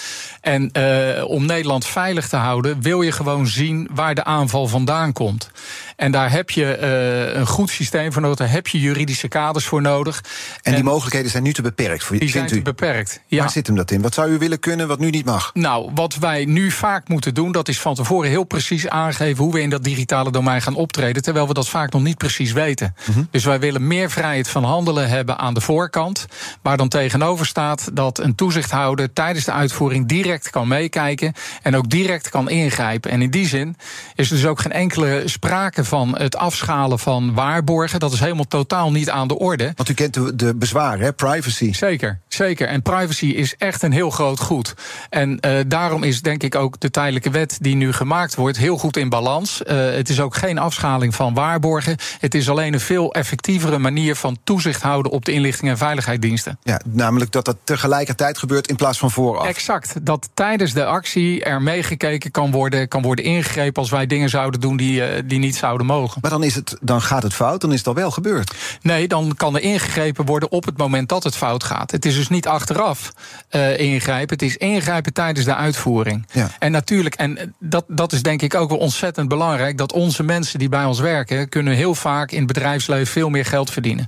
En 0.42 0.70
uh, 0.78 1.30
om 1.30 1.46
Nederland 1.46 1.86
veilig 1.86 2.30
te 2.30 2.36
houden, 2.36 2.82
wil 2.82 3.02
je 3.02 3.12
gewoon 3.12 3.48
zien 3.48 3.90
waar 3.94 4.16
de 4.16 4.24
aanval 4.24 4.68
vandaan 4.68 5.14
komt. 5.14 5.52
En 5.96 6.12
daar 6.12 6.32
heb 6.32 6.50
je 6.50 6.78
uh, 6.82 7.40
een 7.40 7.48
goed 7.48 7.70
systeem 7.70 8.14
voor 8.14 8.22
nodig, 8.22 8.38
daar 8.38 8.52
heb 8.52 8.68
je 8.68 8.80
juridische 8.80 9.28
kaders 9.28 9.66
voor 9.66 9.82
nodig. 9.82 10.24
En, 10.62 10.74
die 10.74 10.84
mogelijkheden 10.84 11.32
zijn 11.32 11.44
nu 11.44 11.54
te 11.54 11.62
beperkt 11.62 12.04
voor 12.04 12.18
Die 12.18 12.30
zijn 12.30 12.48
te 12.48 12.62
beperkt. 12.62 13.22
Ja. 13.28 13.40
Waar 13.40 13.50
zit 13.50 13.68
hem 13.68 13.76
dat 13.76 13.92
in? 13.92 14.02
Wat 14.02 14.14
zou 14.14 14.30
u 14.30 14.38
willen 14.38 14.60
kunnen 14.60 14.88
wat 14.88 15.00
nu 15.00 15.10
niet 15.10 15.26
mag? 15.26 15.52
Nou, 15.54 15.92
wat 15.96 16.16
wij 16.16 16.46
nu 16.46 16.72
vaak 16.72 17.08
moeten 17.08 17.34
doen, 17.34 17.52
dat 17.52 17.68
is 17.68 17.80
van 17.80 17.96
tevoren 17.96 18.30
heel 18.30 18.44
precies 18.44 18.88
aangeven 18.88 19.44
hoe 19.44 19.54
we 19.54 19.62
in 19.62 19.70
dat 19.70 19.84
digitale 19.84 20.32
domein 20.32 20.62
gaan 20.62 20.76
optreden, 20.76 21.22
terwijl 21.22 21.48
we 21.48 21.54
dat 21.54 21.70
vaak 21.70 21.92
nog 21.92 22.02
niet 22.02 22.18
precies 22.18 22.52
weten. 22.52 22.96
Mm 23.06 23.14
-hmm. 23.14 23.28
Dus 23.32 23.44
wij 23.44 23.60
willen 23.60 23.88
meer 23.88 24.12
vrijheid 24.12 24.48
van 24.48 24.64
handelen 24.64 25.10
hebben 25.10 25.38
aan 25.38 25.54
de 25.54 25.62
voorkant, 25.62 26.26
waar 26.62 26.78
dan 26.78 26.90
tegenover 26.90 27.46
staat 27.46 27.90
dat 27.94 28.20
een 28.20 28.36
toezichthouder 28.36 29.14
tijdens 29.14 29.46
de 29.46 29.52
uitvoering 29.52 30.08
direct 30.08 30.50
kan 30.50 30.68
meekijken 30.68 31.34
en 31.62 31.76
ook 31.76 31.90
direct 31.90 32.30
kan 32.30 32.50
ingrijpen. 32.50 33.12
En 33.12 33.22
in 33.22 33.30
die 33.30 33.48
zin 33.48 33.78
is 34.16 34.30
er 34.30 34.36
dus 34.36 34.46
ook 34.46 34.60
geen 34.60 34.72
enkele 34.72 35.22
sprake 35.26 35.83
van 35.86 36.18
het 36.18 36.36
afschalen 36.36 37.00
van 37.00 37.34
waarborgen. 37.34 38.00
Dat 38.00 38.14
is 38.14 38.20
helemaal 38.20 38.48
totaal 38.48 38.92
niet 38.92 39.10
aan 39.10 39.28
de 39.28 39.40
orde. 39.40 39.72
Want 39.76 39.90
u 39.90 39.94
kent 39.94 40.14
de, 40.14 40.36
de 40.36 40.56
bezwaren, 40.56 41.06
hè? 41.06 41.14
privacy. 41.14 41.74
Zeker, 41.74 42.20
zeker. 42.28 42.68
En 42.68 42.82
privacy 42.82 43.26
is 43.26 43.56
echt 43.58 43.82
een 43.82 43.92
heel 43.92 44.10
groot 44.10 44.40
goed. 44.40 44.74
En 45.10 45.38
uh, 45.46 45.60
daarom 45.68 46.04
is 46.04 46.22
denk 46.22 46.44
ik 46.44 46.56
ook 46.56 46.80
de 46.80 46.92
tijdelijke 46.92 47.30
wet 47.30 47.58
die 47.62 47.76
nu 47.76 47.94
gemaakt 47.94 48.36
wordt 48.36 48.58
heel 48.58 48.78
goed 48.78 48.98
in 48.98 49.10
balans. 49.10 49.62
Uh, 49.62 49.90
het 49.92 50.10
is 50.10 50.20
ook 50.20 50.36
geen 50.36 50.58
afschaling 50.58 51.16
van 51.16 51.34
waarborgen. 51.34 51.98
Het 52.20 52.36
is 52.36 52.50
alleen 52.50 52.74
een 52.74 52.80
veel 52.80 53.14
effectievere 53.14 53.78
manier 53.78 54.16
van 54.16 54.38
toezicht 54.44 54.82
houden 54.82 55.12
op 55.12 55.26
de 55.26 55.32
inlichting 55.32 55.72
en 55.72 55.78
veiligheidsdiensten. 55.78 56.60
Ja, 56.64 56.82
namelijk 56.86 57.32
dat 57.32 57.46
dat 57.46 57.58
tegelijkertijd 57.64 58.38
gebeurt 58.38 58.68
in 58.68 58.76
plaats 58.76 58.98
van 58.98 59.12
vooraf. 59.12 59.46
Exact. 59.46 60.06
Dat 60.06 60.30
tijdens 60.34 60.74
de 60.74 60.86
actie 60.86 61.44
er 61.44 61.62
meegekeken 61.62 62.32
kan 62.32 62.52
worden, 62.52 62.88
kan 62.88 63.02
worden 63.02 63.26
ingegrepen 63.26 63.82
als 63.82 63.92
wij 63.92 64.06
dingen 64.06 64.30
zouden 64.30 64.60
doen 64.60 64.78
die, 64.78 65.00
uh, 65.00 65.22
die 65.26 65.40
niet 65.40 65.56
zouden 65.56 65.73
mogen. 65.82 66.18
Maar 66.22 66.32
dan, 66.32 66.44
is 66.44 66.56
het, 66.56 66.78
dan 66.82 67.02
gaat 67.02 67.24
het 67.24 67.34
fout, 67.34 67.62
dan 67.62 67.72
is 67.72 67.78
het 67.78 67.88
al 67.88 67.94
wel 67.94 68.12
gebeurd. 68.12 68.54
Nee, 68.82 69.08
dan 69.08 69.34
kan 69.36 69.56
er 69.56 69.62
ingegrepen 69.62 70.26
worden 70.26 70.52
op 70.52 70.66
het 70.66 70.78
moment 70.78 71.10
dat 71.10 71.24
het 71.24 71.36
fout 71.36 71.64
gaat. 71.64 71.92
Het 71.92 72.06
is 72.06 72.16
dus 72.16 72.30
niet 72.30 72.48
achteraf 72.48 73.12
uh, 73.52 73.80
ingrijpen, 73.80 74.38
het 74.38 74.42
is 74.42 74.58
ingrijpen 74.58 75.14
tijdens 75.14 75.46
de 75.46 75.56
uitvoering. 75.56 76.28
Ja. 76.32 76.50
En 76.60 76.72
natuurlijk, 76.72 77.16
en 77.16 77.56
dat, 77.60 77.86
dat 77.88 78.12
is 78.12 78.22
denk 78.22 78.42
ik 78.42 78.56
ook 78.56 78.70
wel 78.70 78.78
ontzettend 78.78 79.28
belangrijk, 79.28 79.78
dat 79.78 79.94
onze 79.94 80.24
mensen 80.24 80.60
die 80.60 80.70
bij 80.70 80.86
ons 80.86 81.00
werken, 81.00 81.50
kunnen 81.50 81.74
heel 81.74 81.96
vaak 81.96 82.32
in 82.32 82.38
het 82.38 82.48
bedrijfsleven 82.48 83.08
veel 83.08 83.30
meer 83.30 83.46
geld 83.46 83.72
verdienen. 83.72 84.08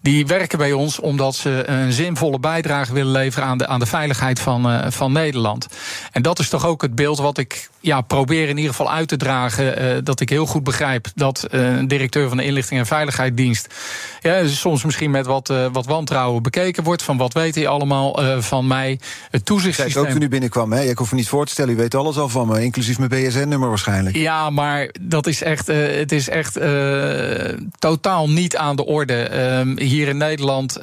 Die 0.00 0.26
werken 0.26 0.58
bij 0.58 0.72
ons 0.72 1.00
omdat 1.00 1.34
ze 1.34 1.62
een 1.66 1.92
zinvolle 1.92 2.38
bijdrage 2.38 2.92
willen 2.92 3.12
leveren 3.12 3.48
aan 3.48 3.58
de, 3.58 3.66
aan 3.66 3.80
de 3.80 3.86
veiligheid 3.86 4.40
van, 4.40 4.72
uh, 4.72 4.86
van 4.88 5.12
Nederland. 5.12 5.66
En 6.12 6.22
dat 6.22 6.38
is 6.38 6.48
toch 6.48 6.66
ook 6.66 6.82
het 6.82 6.94
beeld 6.94 7.18
wat 7.18 7.38
ik 7.38 7.70
ja, 7.82 8.00
probeer 8.00 8.48
in 8.48 8.56
ieder 8.56 8.70
geval 8.70 8.92
uit 8.92 9.08
te 9.08 9.16
dragen. 9.16 9.82
Uh, 9.82 9.96
dat 10.04 10.20
ik 10.20 10.28
heel 10.28 10.46
goed 10.46 10.64
begrijp 10.64 11.08
dat 11.14 11.46
uh, 11.50 11.76
een 11.76 11.88
directeur 11.88 12.28
van 12.28 12.36
de 12.36 12.44
Inlichting 12.44 12.80
en 12.80 12.86
Veiligheidsdienst. 12.86 13.74
Ja, 14.20 14.46
soms 14.46 14.84
misschien 14.84 15.10
met 15.10 15.26
wat, 15.26 15.50
uh, 15.50 15.66
wat 15.72 15.86
wantrouwen 15.86 16.42
bekeken 16.42 16.82
wordt. 16.82 17.02
Van 17.02 17.16
wat 17.16 17.32
weet 17.32 17.54
hij 17.54 17.68
allemaal 17.68 18.20
van 18.38 18.66
mij. 18.66 19.00
Het 19.30 19.44
toezichtssysteem. 19.44 20.02
Kijk, 20.02 20.06
ook 20.06 20.12
toen 20.12 20.28
u 20.28 20.28
binnenkwam, 20.28 20.72
hè? 20.72 20.82
Ik 20.82 20.98
hoef 20.98 21.10
me 21.10 21.16
niet 21.16 21.28
voor 21.28 21.46
te 21.46 21.52
stellen. 21.52 21.74
U 21.74 21.76
weet 21.76 21.94
alles 21.94 22.18
al 22.18 22.28
van 22.28 22.48
me, 22.48 22.62
inclusief 22.62 22.98
mijn 22.98 23.10
BSN-nummer 23.10 23.68
waarschijnlijk. 23.68 24.16
Ja, 24.16 24.50
maar 24.50 24.88
dat 25.00 25.26
is 25.26 25.42
echt, 25.42 25.66
het 25.66 26.12
is 26.12 26.28
echt 26.28 26.58
totaal 27.78 28.30
niet 28.30 28.56
aan 28.56 28.76
de 28.76 28.86
orde. 28.86 29.22
Ehm, 29.22 29.78
hier 29.78 30.08
in 30.08 30.16
Nederland 30.16 30.78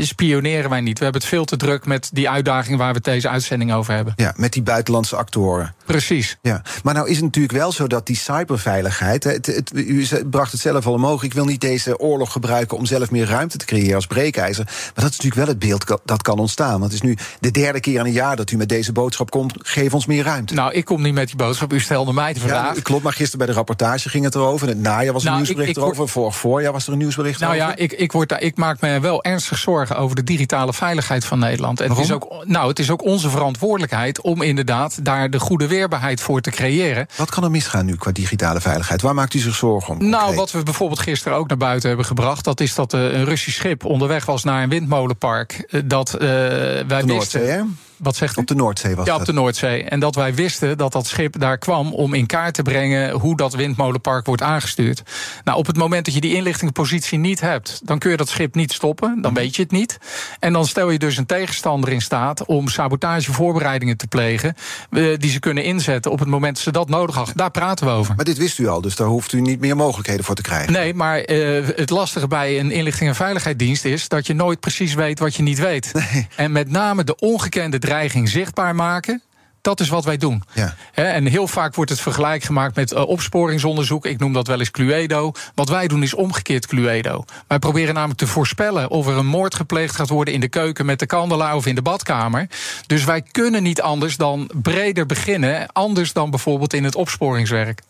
spioneren 0.00 0.70
wij 0.70 0.80
niet. 0.80 0.98
We 0.98 1.04
hebben 1.04 1.20
het 1.20 1.30
veel 1.30 1.44
te 1.44 1.56
druk 1.56 1.86
met 1.86 2.10
die 2.12 2.30
uitdaging 2.30 2.78
waar 2.78 2.92
we 2.92 3.00
deze 3.00 3.28
uitzending 3.28 3.72
over 3.72 3.94
hebben. 3.94 4.12
Ja, 4.16 4.32
met 4.36 4.52
die 4.52 4.62
buitenlandse 4.62 5.16
actoren. 5.16 5.74
Precies. 5.88 6.38
Ja, 6.42 6.62
maar 6.82 6.94
nou 6.94 7.08
is 7.08 7.14
het 7.14 7.24
natuurlijk 7.24 7.54
wel 7.54 7.72
zo 7.72 7.86
dat 7.86 8.06
die 8.06 8.16
cyberveiligheid. 8.16 9.24
Het, 9.24 9.46
het, 9.46 9.70
u 9.74 10.06
bracht 10.30 10.52
het 10.52 10.60
zelf 10.60 10.86
al 10.86 10.92
omhoog. 10.92 11.22
Ik 11.22 11.34
wil 11.34 11.44
niet 11.44 11.60
deze 11.60 11.98
oorlog 11.98 12.32
gebruiken 12.32 12.76
om 12.76 12.86
zelf 12.86 13.10
meer 13.10 13.26
ruimte 13.26 13.56
te 13.56 13.64
creëren 13.64 13.94
als 13.94 14.06
breekijzer. 14.06 14.64
Maar 14.64 15.04
dat 15.04 15.10
is 15.10 15.16
natuurlijk 15.16 15.34
wel 15.34 15.46
het 15.46 15.58
beeld 15.58 16.00
dat 16.04 16.22
kan 16.22 16.38
ontstaan. 16.38 16.80
Want 16.80 16.84
het 16.84 16.92
is 16.92 17.00
nu 17.00 17.16
de 17.40 17.50
derde 17.50 17.80
keer 17.80 17.98
in 17.98 18.06
een 18.06 18.12
jaar 18.12 18.36
dat 18.36 18.50
u 18.50 18.56
met 18.56 18.68
deze 18.68 18.92
boodschap 18.92 19.30
komt: 19.30 19.52
geef 19.58 19.94
ons 19.94 20.06
meer 20.06 20.24
ruimte. 20.24 20.54
Nou, 20.54 20.72
ik 20.72 20.84
kom 20.84 21.02
niet 21.02 21.14
met 21.14 21.26
die 21.26 21.36
boodschap. 21.36 21.72
U 21.72 21.80
stelde 21.80 22.12
mij 22.12 22.32
de 22.32 22.40
vraag. 22.40 22.74
Ja, 22.74 22.82
klopt, 22.82 23.02
maar 23.02 23.12
gisteren 23.12 23.38
bij 23.38 23.46
de 23.46 23.52
rapportage 23.52 24.08
ging 24.08 24.24
het 24.24 24.34
erover. 24.34 24.68
In 24.68 24.74
het 24.74 24.82
najaar 24.82 25.12
was 25.12 25.24
er 25.24 25.28
nou, 25.28 25.40
een 25.40 25.44
nieuwsbericht 25.44 25.76
ik, 25.76 25.76
ik 25.76 25.82
erover. 25.82 26.08
Vorig 26.08 26.36
voorjaar 26.36 26.72
was 26.72 26.86
er 26.86 26.92
een 26.92 26.98
nieuwsbericht 26.98 27.40
nou, 27.40 27.52
over. 27.52 27.64
Nou 27.66 27.78
ja, 27.78 27.84
ik, 27.84 27.92
ik, 27.92 28.12
word, 28.12 28.36
ik 28.38 28.56
maak 28.56 28.80
me 28.80 29.00
wel 29.00 29.24
ernstig 29.24 29.58
zorgen 29.58 29.96
over 29.96 30.16
de 30.16 30.24
digitale 30.24 30.72
veiligheid 30.72 31.24
van 31.24 31.38
Nederland. 31.38 31.80
En 31.80 31.90
het 31.90 31.98
is, 31.98 32.12
ook, 32.12 32.44
nou, 32.44 32.68
het 32.68 32.78
is 32.78 32.90
ook 32.90 33.04
onze 33.04 33.30
verantwoordelijkheid 33.30 34.20
om 34.20 34.42
inderdaad 34.42 35.04
daar 35.04 35.30
de 35.30 35.40
goede 35.40 35.66
weerbaarheid 35.78 36.20
voor 36.20 36.40
te 36.40 36.50
creëren. 36.50 37.06
Wat 37.16 37.30
kan 37.30 37.44
er 37.44 37.50
misgaan 37.50 37.84
nu 37.84 37.96
qua 37.96 38.12
digitale 38.12 38.60
veiligheid? 38.60 39.02
Waar 39.02 39.14
maakt 39.14 39.34
u 39.34 39.38
zich 39.38 39.54
zorgen 39.54 39.94
om? 39.94 40.08
Nou, 40.08 40.34
wat 40.34 40.50
we 40.50 40.62
bijvoorbeeld 40.62 41.00
gisteren 41.00 41.38
ook 41.38 41.48
naar 41.48 41.56
buiten 41.56 41.88
hebben 41.88 42.06
gebracht, 42.06 42.44
dat 42.44 42.60
is 42.60 42.74
dat 42.74 42.94
eh, 42.94 43.00
een 43.00 43.24
Russisch 43.24 43.58
schip 43.58 43.84
onderweg 43.84 44.24
was 44.24 44.44
naar 44.44 44.62
een 44.62 44.68
windmolenpark. 44.68 45.66
Eh, 45.68 45.80
dat 45.84 46.14
uh, 46.14 46.20
wij 46.20 47.04
wisten. 47.04 47.78
Wat 47.98 48.16
zegt 48.16 48.36
u? 48.36 48.40
Op 48.40 48.46
de 48.46 48.54
Noordzee 48.54 48.96
was 48.96 49.06
Ja, 49.06 49.14
op 49.14 49.24
de 49.24 49.32
Noordzee. 49.32 49.82
En 49.84 50.00
dat 50.00 50.14
wij 50.14 50.34
wisten 50.34 50.78
dat 50.78 50.92
dat 50.92 51.06
schip 51.06 51.38
daar 51.38 51.58
kwam 51.58 51.92
om 51.92 52.14
in 52.14 52.26
kaart 52.26 52.54
te 52.54 52.62
brengen 52.62 53.10
hoe 53.10 53.36
dat 53.36 53.54
windmolenpark 53.54 54.26
wordt 54.26 54.42
aangestuurd. 54.42 55.02
Nou, 55.44 55.58
op 55.58 55.66
het 55.66 55.76
moment 55.76 56.04
dat 56.04 56.14
je 56.14 56.20
die 56.20 56.34
inlichtingpositie 56.34 57.18
niet 57.18 57.40
hebt, 57.40 57.80
dan 57.84 57.98
kun 57.98 58.10
je 58.10 58.16
dat 58.16 58.28
schip 58.28 58.54
niet 58.54 58.72
stoppen. 58.72 59.22
Dan 59.22 59.34
weet 59.34 59.56
je 59.56 59.62
het 59.62 59.70
niet. 59.70 59.98
En 60.38 60.52
dan 60.52 60.66
stel 60.66 60.90
je 60.90 60.98
dus 60.98 61.16
een 61.16 61.26
tegenstander 61.26 61.92
in 61.92 62.00
staat 62.00 62.44
om 62.44 62.68
sabotagevoorbereidingen 62.68 63.96
te 63.96 64.06
plegen. 64.06 64.54
Eh, 64.90 65.04
die 65.18 65.30
ze 65.30 65.38
kunnen 65.38 65.64
inzetten 65.64 66.10
op 66.10 66.18
het 66.18 66.28
moment 66.28 66.54
dat 66.54 66.64
ze 66.64 66.72
dat 66.72 66.88
nodig 66.88 67.14
hadden. 67.14 67.36
Daar 67.36 67.50
praten 67.50 67.86
we 67.86 67.92
over. 67.92 68.14
Maar 68.16 68.24
dit 68.24 68.38
wist 68.38 68.58
u 68.58 68.68
al, 68.68 68.80
dus 68.80 68.96
daar 68.96 69.06
hoeft 69.06 69.32
u 69.32 69.40
niet 69.40 69.60
meer 69.60 69.76
mogelijkheden 69.76 70.24
voor 70.24 70.34
te 70.34 70.42
krijgen. 70.42 70.72
Nee, 70.72 70.94
maar 70.94 71.30
uh, 71.30 71.66
het 71.76 71.90
lastige 71.90 72.26
bij 72.28 72.60
een 72.60 72.70
inlichting- 72.70 73.08
en 73.08 73.14
veiligheidsdienst 73.14 73.84
is 73.84 74.08
dat 74.08 74.26
je 74.26 74.34
nooit 74.34 74.60
precies 74.60 74.94
weet 74.94 75.18
wat 75.18 75.34
je 75.34 75.42
niet 75.42 75.58
weet. 75.58 75.90
Nee. 76.12 76.26
En 76.36 76.52
met 76.52 76.70
name 76.70 77.04
de 77.04 77.16
ongekende 77.16 77.78
dreiging 77.88 78.28
zichtbaar 78.28 78.74
maken. 78.74 79.22
Dat 79.60 79.80
is 79.80 79.88
wat 79.88 80.04
wij 80.04 80.16
doen. 80.16 80.42
Ja. 80.52 80.74
en 80.92 81.26
heel 81.26 81.48
vaak 81.48 81.74
wordt 81.74 81.90
het 81.90 82.00
vergelijk 82.00 82.42
gemaakt 82.42 82.76
met 82.76 82.92
uh, 82.92 83.08
opsporingsonderzoek. 83.08 84.06
Ik 84.06 84.18
noem 84.18 84.32
dat 84.32 84.46
wel 84.46 84.58
eens 84.58 84.70
Cluedo. 84.70 85.32
Wat 85.54 85.68
wij 85.68 85.88
doen 85.88 86.02
is 86.02 86.14
omgekeerd 86.14 86.66
Cluedo. 86.66 87.24
Wij 87.46 87.58
proberen 87.58 87.94
namelijk 87.94 88.18
te 88.18 88.26
voorspellen 88.26 88.90
of 88.90 89.06
er 89.06 89.16
een 89.16 89.26
moord 89.26 89.54
gepleegd 89.54 89.94
gaat 89.94 90.08
worden 90.08 90.34
in 90.34 90.40
de 90.40 90.48
keuken 90.48 90.86
met 90.86 90.98
de 90.98 91.06
kandelaar 91.06 91.54
of 91.54 91.66
in 91.66 91.74
de 91.74 91.82
badkamer. 91.82 92.48
Dus 92.86 93.04
wij 93.04 93.22
kunnen 93.22 93.62
niet 93.62 93.82
anders 93.82 94.16
dan 94.16 94.50
breder 94.62 95.06
beginnen. 95.06 95.72
Anders 95.72 96.12
dan 96.12 96.30
bijvoorbeeld 96.30 96.72
in 96.72 96.84
het 96.84 96.94
opsporingswerk. 96.94 97.82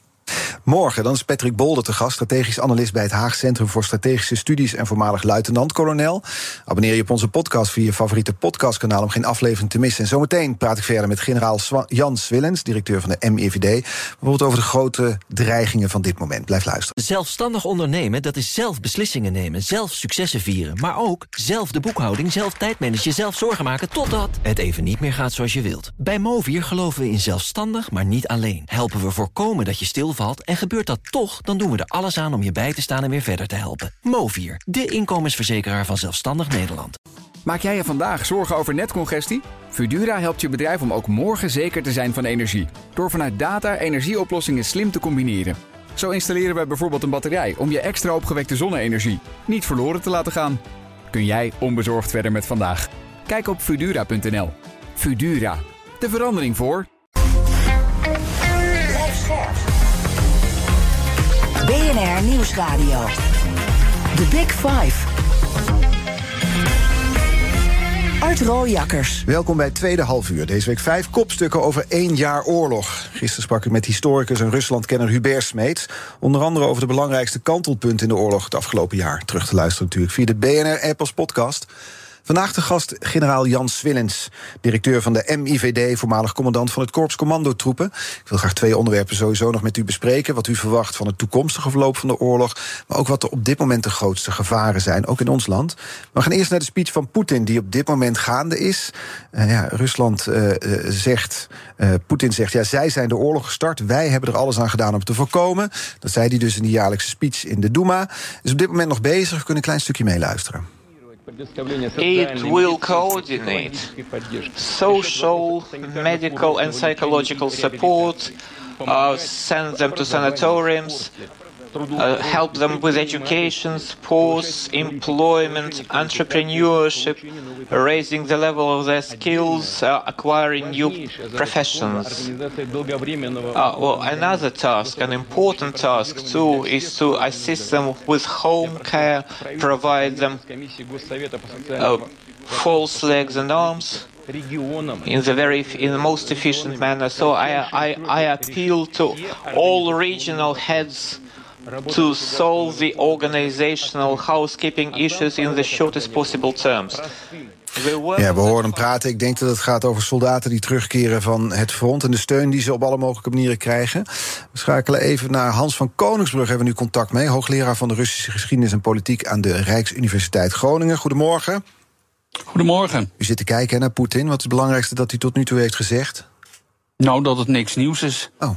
Morgen 0.64 1.04
dan 1.04 1.12
is 1.12 1.22
Patrick 1.22 1.56
Bolder 1.56 1.84
te 1.84 1.92
gast, 1.92 2.12
strategisch 2.12 2.60
analist 2.60 2.92
bij 2.92 3.02
het 3.02 3.12
Haag 3.12 3.34
Centrum 3.34 3.68
voor 3.68 3.84
Strategische 3.84 4.36
Studies 4.36 4.74
en 4.74 4.86
voormalig 4.86 5.22
luitenant-kolonel. 5.22 6.22
Abonneer 6.64 6.94
je 6.94 7.02
op 7.02 7.10
onze 7.10 7.28
podcast 7.28 7.72
via 7.72 7.84
je 7.84 7.92
favoriete 7.92 8.32
podcastkanaal 8.32 9.02
om 9.02 9.08
geen 9.08 9.24
aflevering 9.24 9.70
te 9.70 9.78
missen. 9.78 10.02
En 10.02 10.08
zometeen 10.08 10.56
praat 10.56 10.78
ik 10.78 10.84
verder 10.84 11.08
met 11.08 11.20
generaal 11.20 11.58
Jan 11.86 12.16
Swillens, 12.16 12.62
directeur 12.62 13.00
van 13.00 13.10
de 13.10 13.30
MIVD, 13.30 13.82
bijvoorbeeld 14.10 14.42
over 14.42 14.58
de 14.58 14.64
grote 14.64 15.18
dreigingen 15.28 15.90
van 15.90 16.02
dit 16.02 16.18
moment. 16.18 16.44
Blijf 16.44 16.64
luisteren. 16.64 17.02
Zelfstandig 17.04 17.64
ondernemen, 17.64 18.22
dat 18.22 18.36
is 18.36 18.54
zelf 18.54 18.80
beslissingen 18.80 19.32
nemen, 19.32 19.62
zelf 19.62 19.92
successen 19.92 20.40
vieren, 20.40 20.80
maar 20.80 20.98
ook 20.98 21.26
zelf 21.30 21.70
de 21.70 21.80
boekhouding, 21.80 22.32
zelf 22.32 22.52
tijdmanagen, 22.52 23.12
zelf 23.12 23.36
zorgen 23.36 23.64
maken 23.64 23.88
totdat 23.88 24.30
het 24.42 24.58
even 24.58 24.84
niet 24.84 25.00
meer 25.00 25.12
gaat 25.12 25.32
zoals 25.32 25.52
je 25.52 25.62
wilt. 25.62 25.90
Bij 25.96 26.18
Movier 26.18 26.62
geloven 26.62 27.02
we 27.02 27.10
in 27.10 27.20
zelfstandig, 27.20 27.90
maar 27.90 28.04
niet 28.04 28.26
alleen. 28.28 28.62
Helpen 28.66 29.00
we 29.00 29.10
voorkomen 29.10 29.64
dat 29.64 29.78
je 29.78 29.84
stil 29.84 30.12
en 30.18 30.56
gebeurt 30.56 30.86
dat 30.86 30.98
toch, 31.10 31.40
dan 31.40 31.58
doen 31.58 31.70
we 31.70 31.76
er 31.76 31.84
alles 31.84 32.18
aan 32.18 32.34
om 32.34 32.42
je 32.42 32.52
bij 32.52 32.72
te 32.72 32.82
staan 32.82 33.04
en 33.04 33.10
weer 33.10 33.22
verder 33.22 33.46
te 33.46 33.54
helpen. 33.54 33.92
Movier, 34.02 34.62
de 34.64 34.84
inkomensverzekeraar 34.84 35.86
van 35.86 35.96
Zelfstandig 35.96 36.48
Nederland. 36.48 36.98
Maak 37.44 37.60
jij 37.60 37.76
je 37.76 37.84
vandaag 37.84 38.26
zorgen 38.26 38.56
over 38.56 38.74
netcongestie? 38.74 39.40
Fudura 39.68 40.20
helpt 40.20 40.40
je 40.40 40.48
bedrijf 40.48 40.82
om 40.82 40.92
ook 40.92 41.06
morgen 41.06 41.50
zeker 41.50 41.82
te 41.82 41.92
zijn 41.92 42.14
van 42.14 42.24
energie. 42.24 42.66
Door 42.94 43.10
vanuit 43.10 43.38
data 43.38 43.76
energieoplossingen 43.76 44.64
slim 44.64 44.90
te 44.90 45.00
combineren. 45.00 45.56
Zo 45.94 46.10
installeren 46.10 46.54
wij 46.54 46.66
bijvoorbeeld 46.66 47.02
een 47.02 47.10
batterij 47.10 47.54
om 47.58 47.70
je 47.70 47.80
extra 47.80 48.14
opgewekte 48.14 48.56
zonne-energie 48.56 49.18
niet 49.44 49.66
verloren 49.66 50.00
te 50.00 50.10
laten 50.10 50.32
gaan. 50.32 50.60
Kun 51.10 51.24
jij 51.24 51.52
onbezorgd 51.58 52.10
verder 52.10 52.32
met 52.32 52.46
vandaag? 52.46 52.88
Kijk 53.26 53.48
op 53.48 53.60
Fudura.nl. 53.60 54.50
Fudura, 54.94 55.58
de 55.98 56.08
verandering 56.08 56.56
voor. 56.56 56.86
BNR 61.68 62.22
Nieuwsradio. 62.22 63.04
The 64.16 64.26
Big 64.30 64.52
Five. 64.52 65.06
Art 68.20 68.40
Rooijakkers. 68.40 69.24
Welkom 69.24 69.56
bij 69.56 69.66
het 69.66 69.74
tweede 69.74 70.02
halfuur. 70.02 70.46
Deze 70.46 70.66
week 70.66 70.78
vijf 70.78 71.10
kopstukken 71.10 71.62
over 71.62 71.84
één 71.88 72.16
jaar 72.16 72.44
oorlog. 72.44 73.08
Gisteren 73.12 73.42
sprak 73.42 73.64
ik 73.64 73.72
met 73.72 73.84
historicus 73.84 74.40
en 74.40 74.50
Ruslandkenner 74.50 75.08
Hubert 75.08 75.42
Smeets. 75.42 75.86
Onder 76.18 76.40
andere 76.40 76.66
over 76.66 76.80
de 76.80 76.86
belangrijkste 76.86 77.38
kantelpunten 77.38 78.08
in 78.08 78.14
de 78.14 78.20
oorlog 78.20 78.44
het 78.44 78.54
afgelopen 78.54 78.96
jaar. 78.96 79.24
Terug 79.24 79.46
te 79.46 79.54
luisteren 79.54 79.84
natuurlijk 79.84 80.12
via 80.12 80.24
de 80.24 80.34
BNR-app 80.34 81.00
als 81.00 81.12
podcast. 81.12 81.66
Vandaag 82.28 82.52
de 82.52 82.60
gast 82.60 82.94
generaal 82.98 83.46
Jan 83.46 83.68
Swillens, 83.68 84.30
directeur 84.60 85.02
van 85.02 85.12
de 85.12 85.36
MIVD, 85.38 85.98
voormalig 85.98 86.32
commandant 86.32 86.72
van 86.72 86.82
het 86.82 86.90
Korps 86.90 87.16
Commandotroepen. 87.16 87.86
Ik 87.86 88.28
wil 88.28 88.38
graag 88.38 88.52
twee 88.52 88.76
onderwerpen 88.76 89.16
sowieso 89.16 89.50
nog 89.50 89.62
met 89.62 89.76
u 89.76 89.84
bespreken. 89.84 90.34
Wat 90.34 90.46
u 90.46 90.54
verwacht 90.54 90.96
van 90.96 91.06
het 91.06 91.18
toekomstige 91.18 91.70
verloop 91.70 91.96
van 91.96 92.08
de 92.08 92.18
oorlog, 92.18 92.56
maar 92.86 92.98
ook 92.98 93.08
wat 93.08 93.22
er 93.22 93.28
op 93.28 93.44
dit 93.44 93.58
moment 93.58 93.82
de 93.82 93.90
grootste 93.90 94.30
gevaren 94.30 94.80
zijn, 94.80 95.06
ook 95.06 95.20
in 95.20 95.28
ons 95.28 95.46
land. 95.46 95.76
We 96.12 96.22
gaan 96.22 96.32
eerst 96.32 96.50
naar 96.50 96.58
de 96.58 96.64
speech 96.64 96.92
van 96.92 97.10
Poetin, 97.10 97.44
die 97.44 97.58
op 97.58 97.72
dit 97.72 97.88
moment 97.88 98.18
gaande 98.18 98.58
is. 98.58 98.90
Uh, 99.32 99.50
ja, 99.50 99.68
Rusland 99.70 100.26
uh, 100.26 100.50
zegt, 100.88 101.48
uh, 101.76 101.94
Poetin 102.06 102.32
zegt, 102.32 102.52
ja, 102.52 102.62
zij 102.62 102.88
zijn 102.88 103.08
de 103.08 103.16
oorlog 103.16 103.46
gestart, 103.46 103.86
wij 103.86 104.08
hebben 104.08 104.30
er 104.30 104.38
alles 104.38 104.60
aan 104.60 104.70
gedaan 104.70 104.94
om 104.94 105.04
te 105.04 105.14
voorkomen. 105.14 105.70
Dat 105.98 106.10
zei 106.10 106.28
hij 106.28 106.38
dus 106.38 106.56
in 106.56 106.62
die 106.62 106.70
jaarlijkse 106.70 107.08
speech 107.08 107.44
in 107.44 107.60
de 107.60 107.70
Duma. 107.70 108.10
Is 108.42 108.52
op 108.52 108.58
dit 108.58 108.68
moment 108.68 108.88
nog 108.88 109.00
bezig, 109.00 109.30
we 109.30 109.44
kunnen 109.44 109.56
een 109.56 109.62
klein 109.62 109.80
stukje 109.80 110.04
meeluisteren. 110.04 110.77
It 111.28 112.42
will 112.44 112.78
coordinate 112.78 113.76
social, 114.56 115.64
medical, 115.94 116.58
and 116.58 116.74
psychological 116.74 117.50
support, 117.50 118.30
uh, 118.80 119.16
send 119.16 119.76
them 119.76 119.92
to 119.92 120.04
sanatoriums, 120.04 121.10
uh, 121.74 122.16
help 122.18 122.54
them 122.54 122.80
with 122.80 122.96
education, 122.96 123.78
sports, 123.78 124.68
employment, 124.68 125.86
entrepreneurship, 125.88 127.16
raising 127.70 128.26
the 128.26 128.36
level 128.36 128.78
of 128.78 128.86
their 128.86 129.02
skills, 129.02 129.82
uh, 129.82 130.02
acquiring 130.06 130.70
new 130.70 131.08
professions. 131.36 132.30
Uh, 132.30 133.74
well, 133.78 134.02
another 134.02 134.50
task, 134.50 135.00
an 135.00 135.12
important 135.12 135.76
task 135.76 136.26
too, 136.26 136.64
is 136.64 136.96
to 136.96 137.16
assist 137.16 137.70
them 137.70 137.94
with 138.06 138.24
home 138.24 138.78
care, 138.78 139.24
provide 139.58 140.16
them 140.16 140.40
uh, 141.70 141.98
false 142.44 143.02
legs 143.02 143.36
and 143.36 143.52
arms 143.52 144.06
in 144.28 145.22
the 145.22 145.34
very 145.34 145.64
in 145.78 145.90
the 145.90 145.98
most 145.98 146.30
efficient 146.30 146.78
manner. 146.78 147.08
So 147.08 147.32
I, 147.32 147.66
I, 147.72 147.96
I 148.06 148.20
appeal 148.22 148.84
to 148.98 149.14
all 149.54 149.94
regional 149.94 150.54
heads 150.54 151.20
to 151.86 152.14
solve 152.14 152.76
the 152.76 152.94
organizational 152.96 154.18
housekeeping 154.18 154.96
issues 154.96 155.38
in 155.38 155.54
the 155.54 155.62
shortest 155.62 156.10
possible 156.10 156.52
terms. 156.52 157.00
Ja, 158.16 158.34
we 158.34 158.40
horen 158.40 158.62
hem 158.62 158.72
praten. 158.72 159.10
Ik 159.10 159.18
denk 159.18 159.38
dat 159.38 159.48
het 159.48 159.58
gaat 159.58 159.84
over 159.84 160.02
soldaten 160.02 160.50
die 160.50 160.60
terugkeren 160.60 161.22
van 161.22 161.52
het 161.52 161.72
front... 161.72 162.04
en 162.04 162.10
de 162.10 162.16
steun 162.16 162.50
die 162.50 162.60
ze 162.60 162.72
op 162.72 162.82
alle 162.82 162.96
mogelijke 162.96 163.30
manieren 163.30 163.56
krijgen. 163.56 164.04
We 164.52 164.58
schakelen 164.58 165.00
even 165.00 165.30
naar 165.30 165.50
Hans 165.50 165.76
van 165.76 165.92
Koningsbrug, 165.94 166.48
hebben 166.48 166.66
we 166.66 166.72
nu 166.72 166.76
contact 166.76 167.12
mee. 167.12 167.28
Hoogleraar 167.28 167.76
van 167.76 167.88
de 167.88 167.94
Russische 167.94 168.30
geschiedenis 168.30 168.72
en 168.72 168.80
politiek... 168.80 169.26
aan 169.26 169.40
de 169.40 169.56
Rijksuniversiteit 169.56 170.52
Groningen. 170.52 170.96
Goedemorgen. 170.96 171.64
Goedemorgen. 172.44 173.10
U 173.16 173.24
zit 173.24 173.36
te 173.36 173.44
kijken 173.44 173.80
naar 173.80 173.90
Poetin. 173.90 174.26
Wat 174.26 174.36
is 174.36 174.44
het 174.44 174.52
belangrijkste 174.52 174.94
dat 174.94 175.10
hij 175.10 175.18
tot 175.18 175.34
nu 175.34 175.44
toe 175.44 175.58
heeft 175.58 175.76
gezegd? 175.76 176.28
Nou, 176.96 177.22
dat 177.22 177.38
het 177.38 177.48
niks 177.48 177.76
nieuws 177.76 178.02
is. 178.02 178.30
Oh. 178.38 178.50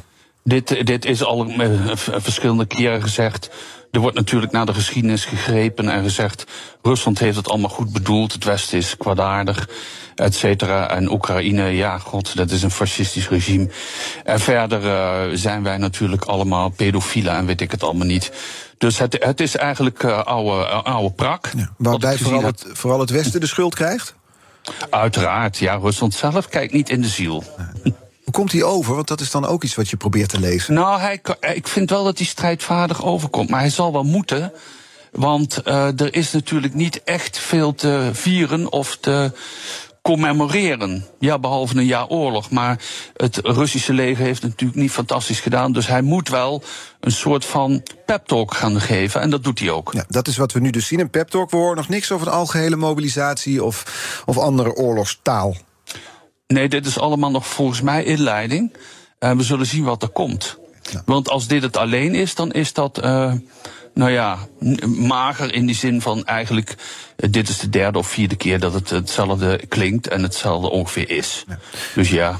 Dit, 0.43 0.85
dit 0.85 1.05
is 1.05 1.23
al 1.23 1.47
uh, 1.47 1.69
verschillende 1.95 2.65
keren 2.65 3.01
gezegd. 3.01 3.49
Er 3.91 3.99
wordt 3.99 4.15
natuurlijk 4.15 4.51
naar 4.51 4.65
de 4.65 4.73
geschiedenis 4.73 5.25
gegrepen 5.25 5.89
en 5.89 6.03
gezegd... 6.03 6.45
Rusland 6.81 7.19
heeft 7.19 7.35
het 7.35 7.49
allemaal 7.49 7.69
goed 7.69 7.93
bedoeld, 7.93 8.33
het 8.33 8.43
Westen 8.43 8.77
is 8.77 8.97
kwaadaardig, 8.97 9.69
et 10.15 10.35
cetera. 10.35 10.89
En 10.89 11.11
Oekraïne, 11.11 11.63
ja, 11.63 11.97
god, 11.97 12.35
dat 12.35 12.51
is 12.51 12.63
een 12.63 12.71
fascistisch 12.71 13.29
regime. 13.29 13.69
En 14.23 14.39
verder 14.39 14.83
uh, 14.83 15.37
zijn 15.37 15.63
wij 15.63 15.77
natuurlijk 15.77 16.23
allemaal 16.23 16.69
pedofielen 16.69 17.35
en 17.35 17.45
weet 17.45 17.61
ik 17.61 17.71
het 17.71 17.83
allemaal 17.83 18.07
niet. 18.07 18.31
Dus 18.77 18.97
het, 18.97 19.17
het 19.19 19.39
is 19.39 19.55
eigenlijk 19.55 20.03
uh, 20.03 20.23
oude, 20.23 20.65
oude 20.65 21.11
prak. 21.11 21.49
Ja, 21.57 21.71
waarbij 21.77 22.17
vooral 22.17 22.43
het, 22.43 22.65
vooral 22.71 22.99
het 22.99 23.09
Westen 23.09 23.39
de 23.39 23.47
schuld 23.47 23.75
krijgt? 23.75 24.15
Uiteraard, 24.89 25.57
ja. 25.57 25.75
Rusland 25.75 26.13
zelf 26.13 26.47
kijkt 26.47 26.73
niet 26.73 26.89
in 26.89 27.01
de 27.01 27.07
ziel. 27.07 27.43
Hoe 28.31 28.39
komt 28.39 28.51
hij 28.51 28.63
over? 28.63 28.95
Want 28.95 29.07
dat 29.07 29.21
is 29.21 29.31
dan 29.31 29.45
ook 29.45 29.63
iets 29.63 29.75
wat 29.75 29.89
je 29.89 29.97
probeert 29.97 30.29
te 30.29 30.39
lezen. 30.39 30.73
Nou, 30.73 30.99
hij, 30.99 31.21
ik 31.53 31.67
vind 31.67 31.89
wel 31.89 32.03
dat 32.03 32.17
hij 32.17 32.27
strijdvaardig 32.27 33.03
overkomt. 33.05 33.49
Maar 33.49 33.59
hij 33.59 33.69
zal 33.69 33.91
wel 33.91 34.03
moeten. 34.03 34.53
Want 35.11 35.61
uh, 35.65 35.99
er 35.99 36.15
is 36.15 36.31
natuurlijk 36.31 36.73
niet 36.73 37.03
echt 37.03 37.37
veel 37.39 37.75
te 37.75 38.09
vieren 38.13 38.71
of 38.71 38.97
te 38.99 39.31
commemoreren. 40.01 41.05
Ja, 41.19 41.39
behalve 41.39 41.77
een 41.77 41.85
jaar 41.85 42.07
oorlog. 42.07 42.49
Maar 42.49 42.83
het 43.17 43.37
Russische 43.43 43.93
leger 43.93 44.25
heeft 44.25 44.41
natuurlijk 44.41 44.79
niet 44.79 44.91
fantastisch 44.91 45.39
gedaan. 45.39 45.71
Dus 45.71 45.87
hij 45.87 46.01
moet 46.01 46.29
wel 46.29 46.63
een 46.99 47.11
soort 47.11 47.45
van 47.45 47.83
pep 48.05 48.25
talk 48.25 48.53
gaan 48.53 48.81
geven. 48.81 49.21
En 49.21 49.29
dat 49.29 49.43
doet 49.43 49.59
hij 49.59 49.69
ook. 49.69 49.93
Ja, 49.93 50.03
dat 50.07 50.27
is 50.27 50.37
wat 50.37 50.51
we 50.51 50.59
nu 50.59 50.69
dus 50.69 50.87
zien, 50.87 50.99
een 50.99 51.09
pep 51.09 51.29
talk. 51.29 51.49
We 51.49 51.57
horen 51.57 51.75
nog 51.75 51.89
niks 51.89 52.11
over 52.11 52.27
een 52.27 52.33
algehele 52.33 52.75
mobilisatie 52.75 53.63
of, 53.63 54.23
of 54.25 54.37
andere 54.37 54.73
oorlogstaal. 54.73 55.55
Nee, 56.51 56.69
dit 56.69 56.85
is 56.85 56.99
allemaal 56.99 57.31
nog 57.31 57.47
volgens 57.47 57.81
mij 57.81 58.03
inleiding. 58.03 58.73
En 59.19 59.37
we 59.37 59.43
zullen 59.43 59.65
zien 59.65 59.83
wat 59.83 60.01
er 60.01 60.09
komt. 60.09 60.57
Ja. 60.81 61.01
Want 61.05 61.29
als 61.29 61.47
dit 61.47 61.61
het 61.61 61.77
alleen 61.77 62.15
is, 62.15 62.35
dan 62.35 62.51
is 62.51 62.73
dat. 62.73 63.03
Uh, 63.03 63.33
nou 63.93 64.11
ja, 64.11 64.37
mager 64.87 65.53
in 65.53 65.65
die 65.65 65.75
zin 65.75 66.01
van 66.01 66.25
eigenlijk. 66.25 66.75
Dit 67.15 67.49
is 67.49 67.59
de 67.59 67.69
derde 67.69 67.97
of 67.97 68.07
vierde 68.07 68.35
keer 68.35 68.59
dat 68.59 68.73
het 68.73 68.89
hetzelfde 68.89 69.65
klinkt 69.67 70.07
en 70.07 70.23
hetzelfde 70.23 70.69
ongeveer 70.69 71.09
is. 71.09 71.45
Ja. 71.47 71.59
Dus 71.95 72.09
ja. 72.09 72.39